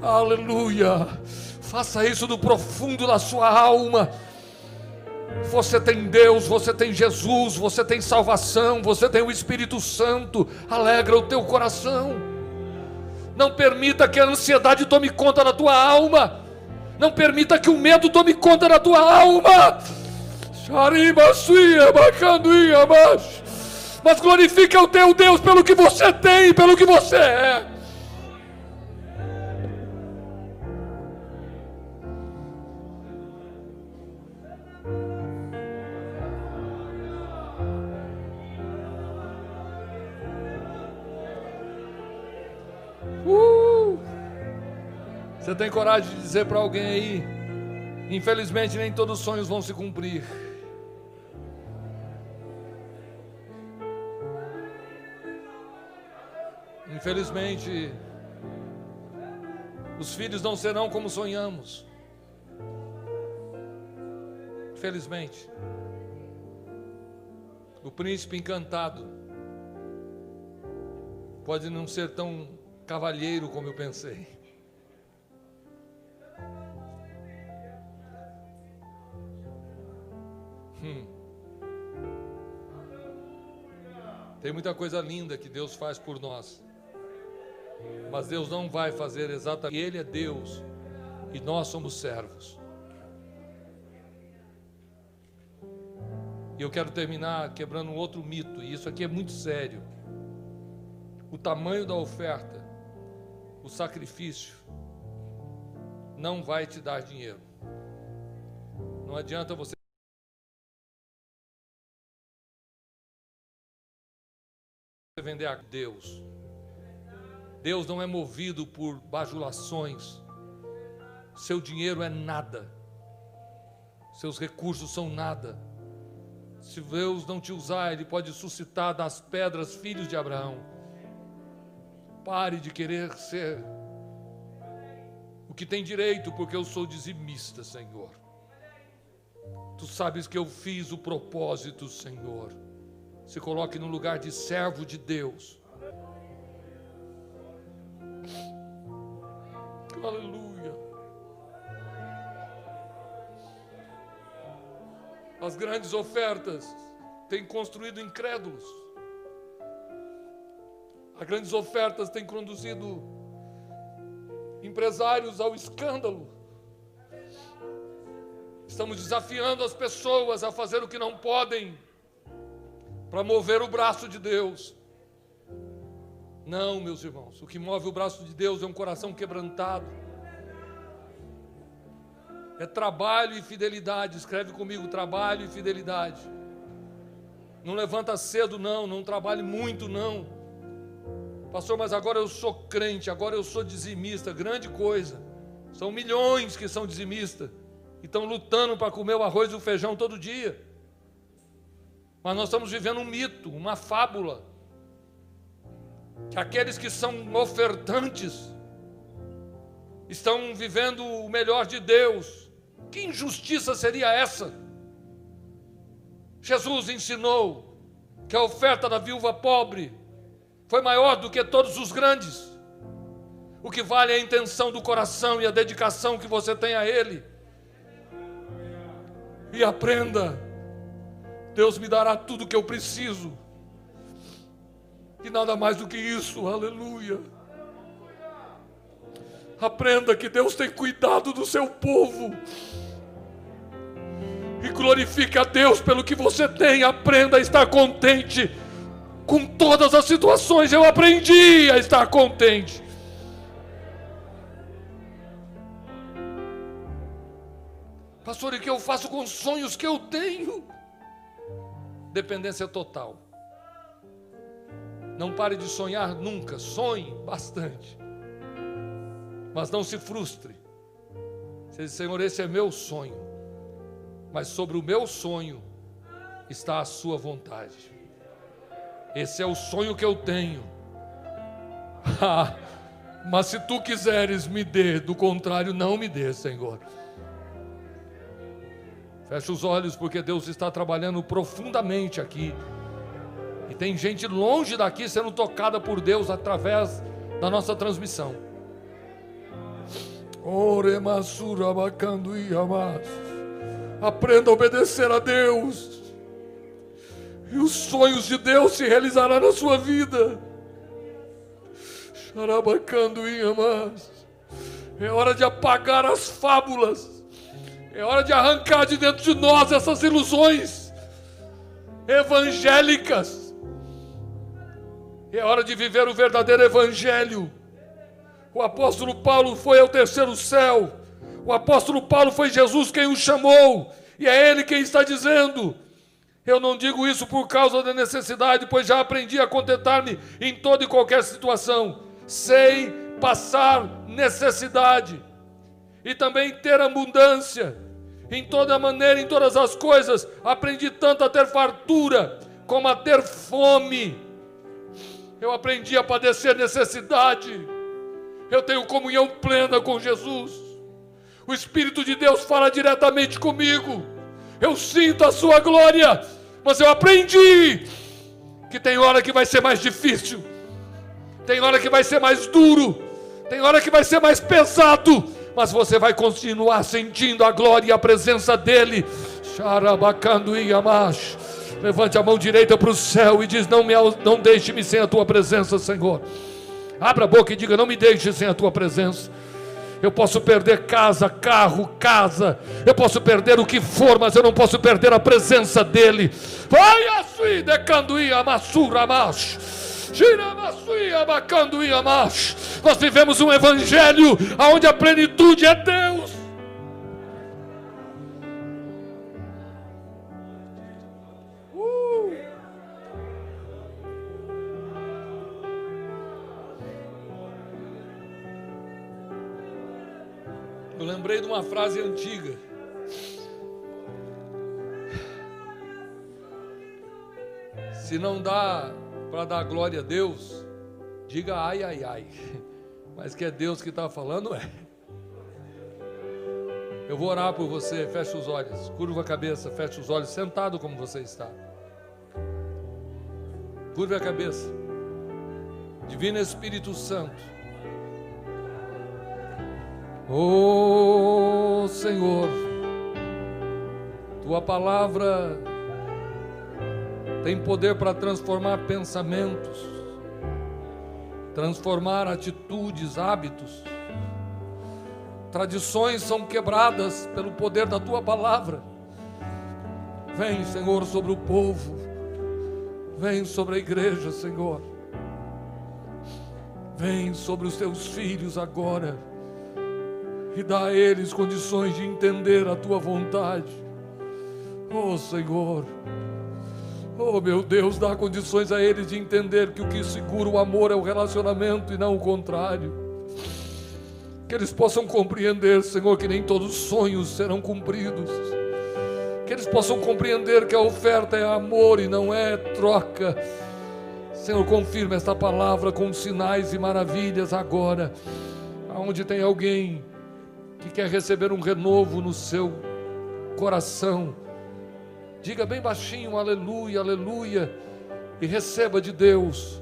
Aleluia. 0.00 1.06
Faça 1.60 2.06
isso 2.06 2.26
do 2.26 2.38
profundo 2.38 3.06
da 3.06 3.18
sua 3.18 3.48
alma. 3.48 4.10
Você 5.50 5.80
tem 5.80 6.04
Deus, 6.04 6.46
você 6.46 6.72
tem 6.72 6.92
Jesus, 6.92 7.56
você 7.56 7.84
tem 7.84 8.00
salvação, 8.00 8.82
você 8.82 9.08
tem 9.08 9.22
o 9.22 9.30
Espírito 9.30 9.80
Santo, 9.80 10.48
alegra 10.70 11.16
o 11.16 11.22
teu 11.22 11.42
coração. 11.44 12.35
Não 13.36 13.50
permita 13.50 14.08
que 14.08 14.18
a 14.18 14.24
ansiedade 14.24 14.86
tome 14.86 15.10
conta 15.10 15.44
da 15.44 15.52
tua 15.52 15.74
alma. 15.74 16.40
Não 16.98 17.12
permita 17.12 17.58
que 17.58 17.68
o 17.68 17.76
medo 17.76 18.08
tome 18.08 18.32
conta 18.32 18.68
da 18.68 18.78
tua 18.78 18.98
alma. 18.98 19.78
Mas 24.02 24.20
glorifica 24.20 24.80
o 24.80 24.88
teu 24.88 25.12
Deus 25.12 25.40
pelo 25.40 25.62
que 25.62 25.74
você 25.74 26.12
tem, 26.12 26.54
pelo 26.54 26.76
que 26.76 26.86
você 26.86 27.16
é. 27.16 27.75
Você 45.46 45.54
tem 45.54 45.70
coragem 45.70 46.12
de 46.12 46.22
dizer 46.22 46.44
para 46.46 46.58
alguém 46.58 46.84
aí: 46.84 47.24
infelizmente 48.10 48.76
nem 48.76 48.92
todos 48.92 49.20
os 49.20 49.24
sonhos 49.24 49.46
vão 49.46 49.62
se 49.62 49.72
cumprir. 49.72 50.24
Infelizmente, 56.92 57.92
os 60.00 60.16
filhos 60.16 60.42
não 60.42 60.56
serão 60.56 60.90
como 60.90 61.08
sonhamos. 61.08 61.86
Infelizmente, 64.72 65.48
o 67.84 67.90
príncipe 67.92 68.36
encantado 68.36 69.06
pode 71.44 71.70
não 71.70 71.86
ser 71.86 72.16
tão 72.16 72.48
cavalheiro 72.84 73.48
como 73.48 73.68
eu 73.68 73.76
pensei. 73.76 74.35
Tem 84.46 84.52
muita 84.52 84.72
coisa 84.72 85.00
linda 85.00 85.36
que 85.36 85.48
Deus 85.48 85.74
faz 85.74 85.98
por 85.98 86.20
nós. 86.20 86.64
Mas 88.12 88.28
Deus 88.28 88.48
não 88.48 88.70
vai 88.70 88.92
fazer 88.92 89.28
exatamente. 89.28 89.76
Ele 89.76 89.98
é 89.98 90.04
Deus 90.04 90.62
e 91.32 91.40
nós 91.40 91.66
somos 91.66 91.94
servos. 91.94 92.56
E 96.56 96.62
eu 96.62 96.70
quero 96.70 96.92
terminar 96.92 97.54
quebrando 97.54 97.90
um 97.90 97.96
outro 97.96 98.22
mito, 98.22 98.62
e 98.62 98.72
isso 98.72 98.88
aqui 98.88 99.02
é 99.02 99.08
muito 99.08 99.32
sério. 99.32 99.82
O 101.28 101.36
tamanho 101.36 101.84
da 101.84 101.96
oferta, 101.96 102.62
o 103.64 103.68
sacrifício, 103.68 104.54
não 106.16 106.44
vai 106.44 106.68
te 106.68 106.80
dar 106.80 107.00
dinheiro. 107.00 107.40
Não 109.08 109.16
adianta 109.16 109.56
você 109.56 109.75
vender 115.26 115.46
a 115.46 115.56
Deus. 115.56 116.22
Deus 117.62 117.84
não 117.86 118.00
é 118.00 118.06
movido 118.06 118.64
por 118.64 119.00
bajulações. 119.00 120.22
Seu 121.34 121.60
dinheiro 121.60 122.00
é 122.00 122.08
nada. 122.08 122.70
Seus 124.14 124.38
recursos 124.38 124.94
são 124.94 125.10
nada. 125.10 125.58
Se 126.60 126.80
Deus 126.80 127.26
não 127.26 127.40
te 127.40 127.52
usar, 127.52 127.92
Ele 127.92 128.04
pode 128.04 128.32
suscitar 128.32 128.94
das 128.94 129.20
pedras 129.20 129.74
filhos 129.74 130.06
de 130.06 130.16
Abraão. 130.16 130.64
Pare 132.24 132.60
de 132.60 132.70
querer 132.70 133.12
ser 133.14 133.62
o 135.48 135.54
que 135.54 135.66
tem 135.66 135.82
direito, 135.82 136.32
porque 136.32 136.56
eu 136.56 136.64
sou 136.64 136.86
dizimista, 136.86 137.64
Senhor. 137.64 138.10
Tu 139.76 139.86
sabes 139.86 140.26
que 140.26 140.38
eu 140.38 140.46
fiz 140.46 140.92
o 140.92 140.98
propósito, 140.98 141.88
Senhor. 141.88 142.52
Se 143.26 143.40
coloque 143.40 143.78
no 143.78 143.88
lugar 143.88 144.18
de 144.18 144.30
servo 144.30 144.86
de 144.86 144.96
Deus. 144.96 145.60
Aleluia. 150.02 150.74
As 155.40 155.56
grandes 155.56 155.92
ofertas 155.92 156.64
têm 157.28 157.44
construído 157.44 158.00
incrédulos. 158.00 158.64
As 161.18 161.26
grandes 161.26 161.52
ofertas 161.52 162.08
têm 162.10 162.24
conduzido 162.24 163.02
empresários 164.62 165.40
ao 165.40 165.54
escândalo. 165.54 166.28
Estamos 168.68 168.98
desafiando 168.98 169.64
as 169.64 169.72
pessoas 169.72 170.44
a 170.44 170.52
fazer 170.52 170.82
o 170.82 170.88
que 170.88 170.98
não 170.98 171.16
podem 171.18 171.76
para 173.16 173.24
mover 173.24 173.62
o 173.62 173.66
braço 173.66 174.06
de 174.10 174.18
Deus. 174.18 174.76
Não, 176.44 176.82
meus 176.82 177.02
irmãos, 177.02 177.40
o 177.40 177.46
que 177.46 177.58
move 177.58 177.88
o 177.88 177.92
braço 177.92 178.22
de 178.22 178.34
Deus 178.34 178.62
é 178.62 178.66
um 178.66 178.74
coração 178.74 179.10
quebrantado. 179.10 179.86
É 182.58 182.66
trabalho 182.66 183.32
e 183.38 183.40
fidelidade. 183.40 184.18
Escreve 184.18 184.52
comigo: 184.52 184.86
trabalho 184.88 185.46
e 185.46 185.48
fidelidade. 185.48 186.20
Não 187.64 187.72
levanta 187.72 188.18
cedo, 188.18 188.58
não. 188.58 188.86
Não 188.86 189.02
trabalhe 189.02 189.42
muito, 189.42 189.88
não. 189.88 190.26
Pastor, 191.50 191.78
mas 191.78 191.94
agora 191.94 192.18
eu 192.18 192.28
sou 192.28 192.66
crente, 192.68 193.10
agora 193.10 193.34
eu 193.34 193.42
sou 193.42 193.64
dizimista. 193.64 194.30
Grande 194.30 194.68
coisa. 194.68 195.22
São 195.72 195.90
milhões 195.90 196.54
que 196.54 196.68
são 196.68 196.86
dizimistas 196.86 197.48
e 198.02 198.04
estão 198.04 198.26
lutando 198.26 198.76
para 198.76 198.92
comer 198.92 199.14
o 199.14 199.22
arroz 199.22 199.50
e 199.52 199.54
o 199.54 199.60
feijão 199.60 199.96
todo 199.96 200.18
dia. 200.18 200.65
Mas 202.26 202.34
nós 202.34 202.48
estamos 202.48 202.72
vivendo 202.72 202.98
um 202.98 203.04
mito, 203.04 203.48
uma 203.48 203.76
fábula. 203.76 204.42
Que 206.28 206.36
aqueles 206.36 206.76
que 206.76 206.90
são 206.90 207.32
ofertantes 207.32 208.52
estão 210.08 210.52
vivendo 210.52 211.04
o 211.04 211.28
melhor 211.28 211.66
de 211.66 211.78
Deus. 211.78 212.50
Que 212.90 213.04
injustiça 213.04 213.76
seria 213.76 214.12
essa? 214.12 214.52
Jesus 216.42 216.88
ensinou 216.88 217.78
que 218.28 218.34
a 218.34 218.42
oferta 218.42 218.88
da 218.88 218.98
viúva 218.98 219.32
pobre 219.32 219.94
foi 220.66 220.82
maior 220.82 221.14
do 221.14 221.30
que 221.30 221.44
todos 221.44 221.78
os 221.78 221.92
grandes. 221.92 222.50
O 223.62 223.70
que 223.70 223.84
vale 223.84 224.10
é 224.12 224.16
a 224.16 224.20
intenção 224.20 224.72
do 224.72 224.82
coração 224.82 225.40
e 225.40 225.46
a 225.46 225.52
dedicação 225.52 226.18
que 226.18 226.26
você 226.26 226.56
tem 226.56 226.74
a 226.74 226.84
Ele. 226.84 227.22
E 229.52 229.62
aprenda 229.62 230.44
Deus 231.56 231.78
me 231.78 231.88
dará 231.88 232.14
tudo 232.14 232.44
o 232.44 232.46
que 232.46 232.54
eu 232.54 232.62
preciso. 232.62 233.32
E 235.24 235.30
nada 235.30 235.56
mais 235.56 235.78
do 235.78 235.88
que 235.88 235.96
isso, 235.96 236.46
aleluia. 236.46 237.18
Aprenda 239.58 240.14
que 240.14 240.28
Deus 240.28 240.54
tem 240.54 240.68
cuidado 240.70 241.32
do 241.32 241.46
seu 241.46 241.66
povo. 241.66 242.36
E 244.62 244.68
glorifique 244.68 245.38
a 245.38 245.44
Deus 245.44 245.80
pelo 245.80 246.04
que 246.04 246.14
você 246.14 246.46
tem. 246.46 246.82
Aprenda 246.82 247.38
a 247.38 247.40
estar 247.40 247.66
contente 247.66 248.50
Com 249.26 249.44
todas 249.44 249.92
as 249.92 250.04
situações 250.04 250.72
eu 250.72 250.84
aprendi 250.84 251.70
a 251.70 251.78
estar 251.78 252.06
contente. 252.06 252.80
Pastor, 258.24 258.54
e 258.54 258.58
o 258.58 258.60
que 258.60 258.70
eu 258.70 258.78
faço 258.78 259.08
com 259.08 259.24
os 259.24 259.30
sonhos 259.30 259.74
que 259.74 259.86
eu 259.86 259.98
tenho? 259.98 260.75
Dependência 262.16 262.66
total. 262.66 263.18
Não 265.18 265.34
pare 265.34 265.54
de 265.54 265.68
sonhar 265.68 266.14
nunca, 266.14 266.58
sonhe 266.58 267.14
bastante. 267.26 267.98
Mas 269.52 269.70
não 269.70 269.84
se 269.84 269.98
frustre. 269.98 270.56
Senhor, 271.86 272.18
esse 272.22 272.40
é 272.40 272.46
meu 272.46 272.72
sonho. 272.72 273.18
Mas 274.32 274.48
sobre 274.48 274.78
o 274.78 274.82
meu 274.82 275.06
sonho 275.06 275.62
está 276.48 276.80
a 276.80 276.86
sua 276.86 277.18
vontade. 277.18 277.92
Esse 279.14 279.42
é 279.42 279.46
o 279.46 279.54
sonho 279.54 279.94
que 279.94 280.04
eu 280.04 280.16
tenho. 280.16 280.64
Mas 283.30 283.48
se 283.48 283.60
tu 283.60 283.82
quiseres, 283.82 284.46
me 284.46 284.64
dê, 284.64 285.00
do 285.00 285.14
contrário, 285.14 285.74
não 285.74 285.98
me 285.98 286.08
dê, 286.08 286.32
Senhor. 286.32 286.80
Feche 289.28 289.50
os 289.50 289.64
olhos, 289.64 289.96
porque 289.96 290.22
Deus 290.22 290.46
está 290.46 290.70
trabalhando 290.70 291.22
profundamente 291.22 292.20
aqui. 292.20 292.54
E 293.68 293.74
tem 293.74 293.96
gente 293.96 294.26
longe 294.26 294.76
daqui 294.76 295.08
sendo 295.08 295.32
tocada 295.32 295.80
por 295.80 296.00
Deus 296.00 296.30
através 296.30 297.02
da 297.40 297.50
nossa 297.50 297.74
transmissão. 297.74 298.36
Aprenda 304.00 304.50
a 304.50 304.54
obedecer 304.54 305.10
a 305.10 305.18
Deus. 305.18 306.14
E 307.50 307.58
os 307.58 307.72
sonhos 307.72 308.26
de 308.26 308.38
Deus 308.38 308.72
se 308.72 308.86
realizarão 308.86 309.40
na 309.40 309.52
sua 309.52 309.76
vida. 309.76 310.38
É 315.00 315.10
hora 315.10 315.34
de 315.34 315.42
apagar 315.42 316.06
as 316.06 316.28
fábulas. 316.28 317.15
É 317.96 318.04
hora 318.04 318.22
de 318.22 318.32
arrancar 318.32 318.84
de 318.84 318.96
dentro 318.96 319.24
de 319.24 319.34
nós 319.34 319.72
essas 319.72 320.02
ilusões 320.02 320.92
evangélicas 322.06 323.46
é 325.32 325.44
hora 325.44 325.62
de 325.62 325.74
viver 325.74 326.08
o 326.08 326.14
verdadeiro 326.14 326.62
evangelho. 326.62 327.50
O 328.54 328.62
apóstolo 328.62 329.16
Paulo 329.16 329.54
foi 329.56 329.78
ao 329.78 329.88
terceiro 329.88 330.34
céu. 330.34 330.92
O 331.44 331.52
apóstolo 331.52 332.02
Paulo 332.02 332.32
foi 332.32 332.48
Jesus 332.48 332.90
quem 332.90 333.06
o 333.06 333.16
chamou. 333.16 333.92
E 334.18 334.26
é 334.26 334.50
ele 334.50 334.64
quem 334.64 334.80
está 334.80 335.02
dizendo: 335.02 335.76
Eu 336.46 336.58
não 336.58 336.76
digo 336.76 337.06
isso 337.06 337.26
por 337.26 337.46
causa 337.48 337.82
da 337.82 337.92
necessidade, 337.92 338.66
pois 338.66 338.86
já 338.86 339.00
aprendi 339.00 339.38
a 339.38 339.46
contentar-me 339.46 340.18
em 340.40 340.54
toda 340.54 340.84
e 340.84 340.88
qualquer 340.88 341.22
situação. 341.22 342.02
Sei 342.26 342.90
passar 343.20 343.84
necessidade 344.06 345.22
e 346.04 346.14
também 346.14 346.54
ter 346.54 346.80
abundância. 346.80 347.85
Em 348.30 348.44
toda 348.44 348.78
maneira, 348.78 349.20
em 349.20 349.26
todas 349.26 349.56
as 349.56 349.76
coisas, 349.76 350.26
aprendi 350.44 350.90
tanto 350.90 351.22
a 351.22 351.28
ter 351.28 351.46
fartura 351.46 352.40
como 352.66 352.88
a 352.88 352.96
ter 352.96 353.22
fome. 353.22 354.18
Eu 355.40 355.52
aprendi 355.52 355.96
a 355.96 356.02
padecer 356.02 356.56
necessidade. 356.56 357.66
Eu 358.50 358.62
tenho 358.62 358.84
comunhão 358.86 359.28
plena 359.28 359.80
com 359.80 360.00
Jesus. 360.00 360.52
O 361.46 361.54
Espírito 361.54 362.04
de 362.04 362.16
Deus 362.16 362.44
fala 362.44 362.70
diretamente 362.70 363.38
comigo. 363.38 364.04
Eu 364.60 364.74
sinto 364.76 365.24
a 365.24 365.30
sua 365.30 365.60
glória, 365.60 366.26
mas 366.64 366.80
eu 366.80 366.88
aprendi 366.88 367.86
que 368.70 368.80
tem 368.80 368.98
hora 368.98 369.22
que 369.22 369.32
vai 369.32 369.46
ser 369.46 369.62
mais 369.62 369.80
difícil, 369.80 370.42
tem 371.46 371.60
hora 371.60 371.78
que 371.78 371.88
vai 371.88 372.02
ser 372.02 372.18
mais 372.18 372.46
duro, 372.46 373.00
tem 373.48 373.60
hora 373.60 373.80
que 373.80 373.90
vai 373.90 374.02
ser 374.02 374.20
mais 374.20 374.40
pesado, 374.40 375.24
mas 375.56 375.72
você 375.72 375.98
vai 375.98 376.12
continuar 376.12 376.82
sentindo 376.82 377.42
a 377.42 377.50
glória 377.50 377.88
e 377.88 377.92
a 377.92 377.96
presença 377.96 378.58
dEle. 378.58 379.06
Levante 381.82 382.18
a 382.18 382.22
mão 382.22 382.36
direita 382.38 382.76
para 382.76 382.90
o 382.90 382.94
céu 382.94 383.42
e 383.42 383.46
diz: 383.46 383.66
Não, 383.66 383.82
me, 383.82 383.94
não 384.22 384.38
deixe-me 384.38 384.84
sem 384.84 385.00
a 385.00 385.06
tua 385.06 385.24
presença, 385.24 385.78
Senhor. 385.78 386.20
Abra 387.00 387.24
a 387.24 387.26
boca 387.26 387.54
e 387.54 387.56
diga: 387.56 387.74
Não 387.74 387.86
me 387.86 387.96
deixe 387.96 388.30
sem 388.34 388.46
a 388.46 388.52
tua 388.52 388.70
presença. 388.70 389.30
Eu 390.02 390.12
posso 390.12 390.42
perder 390.42 390.84
casa, 390.84 391.26
carro, 391.30 391.88
casa. 391.98 392.58
Eu 392.84 392.94
posso 392.94 393.18
perder 393.18 393.58
o 393.58 393.64
que 393.64 393.80
for, 393.80 394.18
mas 394.18 394.36
eu 394.36 394.42
não 394.42 394.52
posso 394.52 394.78
perder 394.78 395.10
a 395.14 395.18
presença 395.18 395.82
dEle. 395.82 396.30
Vai 396.68 397.08
assim, 397.18 397.62
decanduia, 397.64 398.44
massura, 398.44 399.06
macho. 399.06 399.58
Nós 402.86 402.98
vivemos 402.98 403.40
um 403.40 403.52
evangelho 403.52 404.38
onde 404.72 404.86
a 404.86 404.92
plenitude 404.92 405.66
é 405.66 405.74
Deus. 405.74 406.30
Eu 420.96 421.04
lembrei 421.04 421.40
de 421.40 421.46
uma 421.48 421.64
frase 421.64 422.00
antiga. 422.00 422.56
Se 427.94 428.16
não 428.16 428.40
dá 428.40 428.92
para 429.32 429.44
dar 429.44 429.64
glória 429.64 429.98
a 429.98 430.02
Deus, 430.04 430.64
diga 431.26 431.56
ai, 431.56 431.82
ai, 431.82 432.04
ai. 432.04 432.26
Mas 433.16 433.34
que 433.34 433.44
é 433.44 433.50
Deus 433.50 433.80
que 433.80 433.88
está 433.88 434.08
falando, 434.08 434.54
é. 434.54 434.60
Eu 437.08 437.16
vou 437.16 437.28
orar 437.28 437.54
por 437.54 437.66
você, 437.66 438.06
feche 438.08 438.36
os 438.36 438.46
olhos, 438.46 438.88
curva 438.90 439.22
a 439.22 439.24
cabeça, 439.24 439.70
feche 439.70 440.00
os 440.00 440.10
olhos, 440.10 440.28
sentado 440.28 440.78
como 440.78 440.96
você 440.96 441.20
está. 441.20 441.48
Curva 443.94 444.16
a 444.16 444.20
cabeça. 444.20 444.68
Divino 446.08 446.38
Espírito 446.38 446.92
Santo. 446.94 447.42
Oh 450.28 451.86
Senhor, 451.88 452.48
tua 454.42 454.60
palavra 454.60 455.56
tem 457.44 457.62
poder 457.62 457.96
para 457.96 458.12
transformar 458.12 458.86
pensamentos, 458.86 459.95
transformar 461.56 462.28
atitudes, 462.28 463.16
hábitos. 463.16 463.82
Tradições 465.50 466.20
são 466.20 466.44
quebradas 466.44 467.26
pelo 467.34 467.50
poder 467.52 467.86
da 467.86 467.98
tua 467.98 468.20
palavra. 468.20 468.82
Vem, 470.36 470.62
Senhor, 470.66 471.06
sobre 471.06 471.32
o 471.32 471.36
povo. 471.36 471.96
Vem 473.16 473.46
sobre 473.46 473.76
a 473.76 473.78
igreja, 473.78 474.30
Senhor. 474.30 474.82
Vem 476.98 477.32
sobre 477.32 477.66
os 477.66 477.76
teus 477.78 478.06
filhos 478.08 478.58
agora 478.58 479.16
e 480.54 480.62
dá 480.62 480.88
a 480.88 480.92
eles 480.92 481.32
condições 481.32 481.94
de 481.94 482.04
entender 482.04 482.68
a 482.68 482.76
tua 482.76 482.98
vontade. 482.98 483.72
Oh 484.94 485.16
Senhor, 485.16 485.86
oh 487.18 487.40
meu 487.40 487.62
Deus, 487.62 487.98
dá 487.98 488.14
condições 488.14 488.70
a 488.70 488.80
eles 488.82 489.06
de 489.06 489.18
entender 489.18 489.72
que 489.72 489.82
o 489.82 489.88
que 489.88 490.02
segura 490.04 490.48
o 490.48 490.58
amor 490.58 490.90
é 490.90 490.94
o 490.94 491.02
relacionamento 491.02 491.92
e 491.92 491.98
não 491.98 492.16
o 492.16 492.18
contrário. 492.18 492.92
Que 494.48 494.54
eles 494.54 494.72
possam 494.72 495.06
compreender, 495.06 495.82
Senhor, 495.82 496.16
que 496.16 496.28
nem 496.28 496.42
todos 496.42 496.68
os 496.68 496.76
sonhos 496.88 497.28
serão 497.28 497.60
cumpridos. 497.60 498.30
Que 499.46 499.52
eles 499.52 499.66
possam 499.66 500.00
compreender 500.00 500.66
que 500.66 500.74
a 500.74 500.80
oferta 500.80 501.36
é 501.36 501.44
amor 501.44 501.98
e 501.98 502.06
não 502.06 502.32
é 502.32 502.56
troca. 502.56 503.36
Senhor, 504.32 504.64
confirma 504.64 505.16
esta 505.16 505.34
palavra 505.34 505.90
com 505.90 506.12
sinais 506.12 506.72
e 506.72 506.78
maravilhas 506.78 507.52
agora. 507.52 508.12
Aonde 508.94 509.24
tem 509.24 509.42
alguém 509.42 510.04
que 510.78 510.90
quer 510.90 511.08
receber 511.08 511.50
um 511.50 511.60
renovo 511.60 512.20
no 512.20 512.32
seu 512.32 512.72
coração, 513.56 514.34
diga 515.46 515.64
bem 515.64 515.80
baixinho, 515.80 516.36
aleluia, 516.36 516.98
aleluia, 516.98 517.72
e 518.40 518.46
receba 518.48 519.00
de 519.00 519.12
Deus 519.12 519.80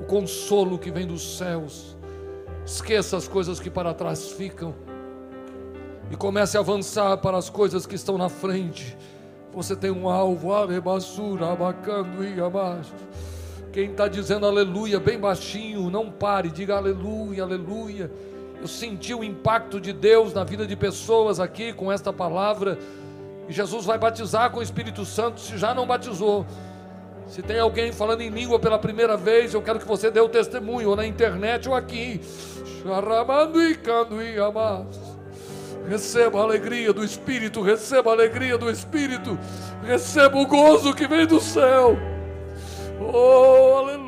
o 0.00 0.06
consolo 0.06 0.78
que 0.78 0.90
vem 0.90 1.06
dos 1.06 1.36
céus. 1.36 1.94
Esqueça 2.64 3.14
as 3.14 3.28
coisas 3.28 3.60
que 3.60 3.68
para 3.68 3.92
trás 3.92 4.32
ficam 4.32 4.74
e 6.10 6.16
comece 6.16 6.56
a 6.56 6.60
avançar 6.60 7.18
para 7.18 7.36
as 7.36 7.50
coisas 7.50 7.84
que 7.84 7.94
estão 7.94 8.16
na 8.16 8.30
frente. 8.30 8.96
Você 9.52 9.76
tem 9.76 9.90
um 9.90 10.08
alvo, 10.08 10.54
arebassura, 10.54 11.52
abacando 11.52 12.24
e 12.24 12.40
abaixo. 12.40 12.94
Quem 13.74 13.90
está 13.90 14.08
dizendo 14.08 14.46
aleluia 14.46 14.98
bem 14.98 15.18
baixinho, 15.18 15.90
não 15.90 16.10
pare, 16.10 16.48
diga 16.48 16.76
aleluia, 16.76 17.42
aleluia. 17.42 18.10
Eu 18.58 18.66
senti 18.66 19.12
o 19.12 19.22
impacto 19.22 19.78
de 19.78 19.92
Deus 19.92 20.32
na 20.32 20.44
vida 20.44 20.66
de 20.66 20.74
pessoas 20.74 21.40
aqui 21.40 21.74
com 21.74 21.92
esta 21.92 22.10
palavra. 22.10 22.78
E 23.48 23.52
Jesus 23.52 23.84
vai 23.84 23.98
batizar 23.98 24.50
com 24.50 24.60
o 24.60 24.62
Espírito 24.62 25.04
Santo 25.04 25.40
se 25.40 25.58
já 25.58 25.74
não 25.74 25.86
batizou. 25.86 26.46
Se 27.26 27.42
tem 27.42 27.58
alguém 27.58 27.90
falando 27.92 28.20
em 28.20 28.28
língua 28.28 28.58
pela 28.58 28.78
primeira 28.78 29.16
vez, 29.16 29.54
eu 29.54 29.62
quero 29.62 29.78
que 29.78 29.86
você 29.86 30.10
dê 30.10 30.20
o 30.20 30.28
testemunho, 30.28 30.90
ou 30.90 30.96
na 30.96 31.06
internet 31.06 31.68
ou 31.68 31.74
aqui. 31.74 32.20
Receba 35.88 36.40
a 36.40 36.42
alegria 36.42 36.92
do 36.92 37.04
Espírito, 37.04 37.60
receba 37.60 38.10
a 38.10 38.14
alegria 38.14 38.56
do 38.56 38.70
Espírito, 38.70 39.38
receba 39.82 40.38
o 40.38 40.46
gozo 40.46 40.94
que 40.94 41.06
vem 41.06 41.26
do 41.26 41.40
céu. 41.40 41.96
Oh, 43.00 43.78
aleluia. 43.78 44.03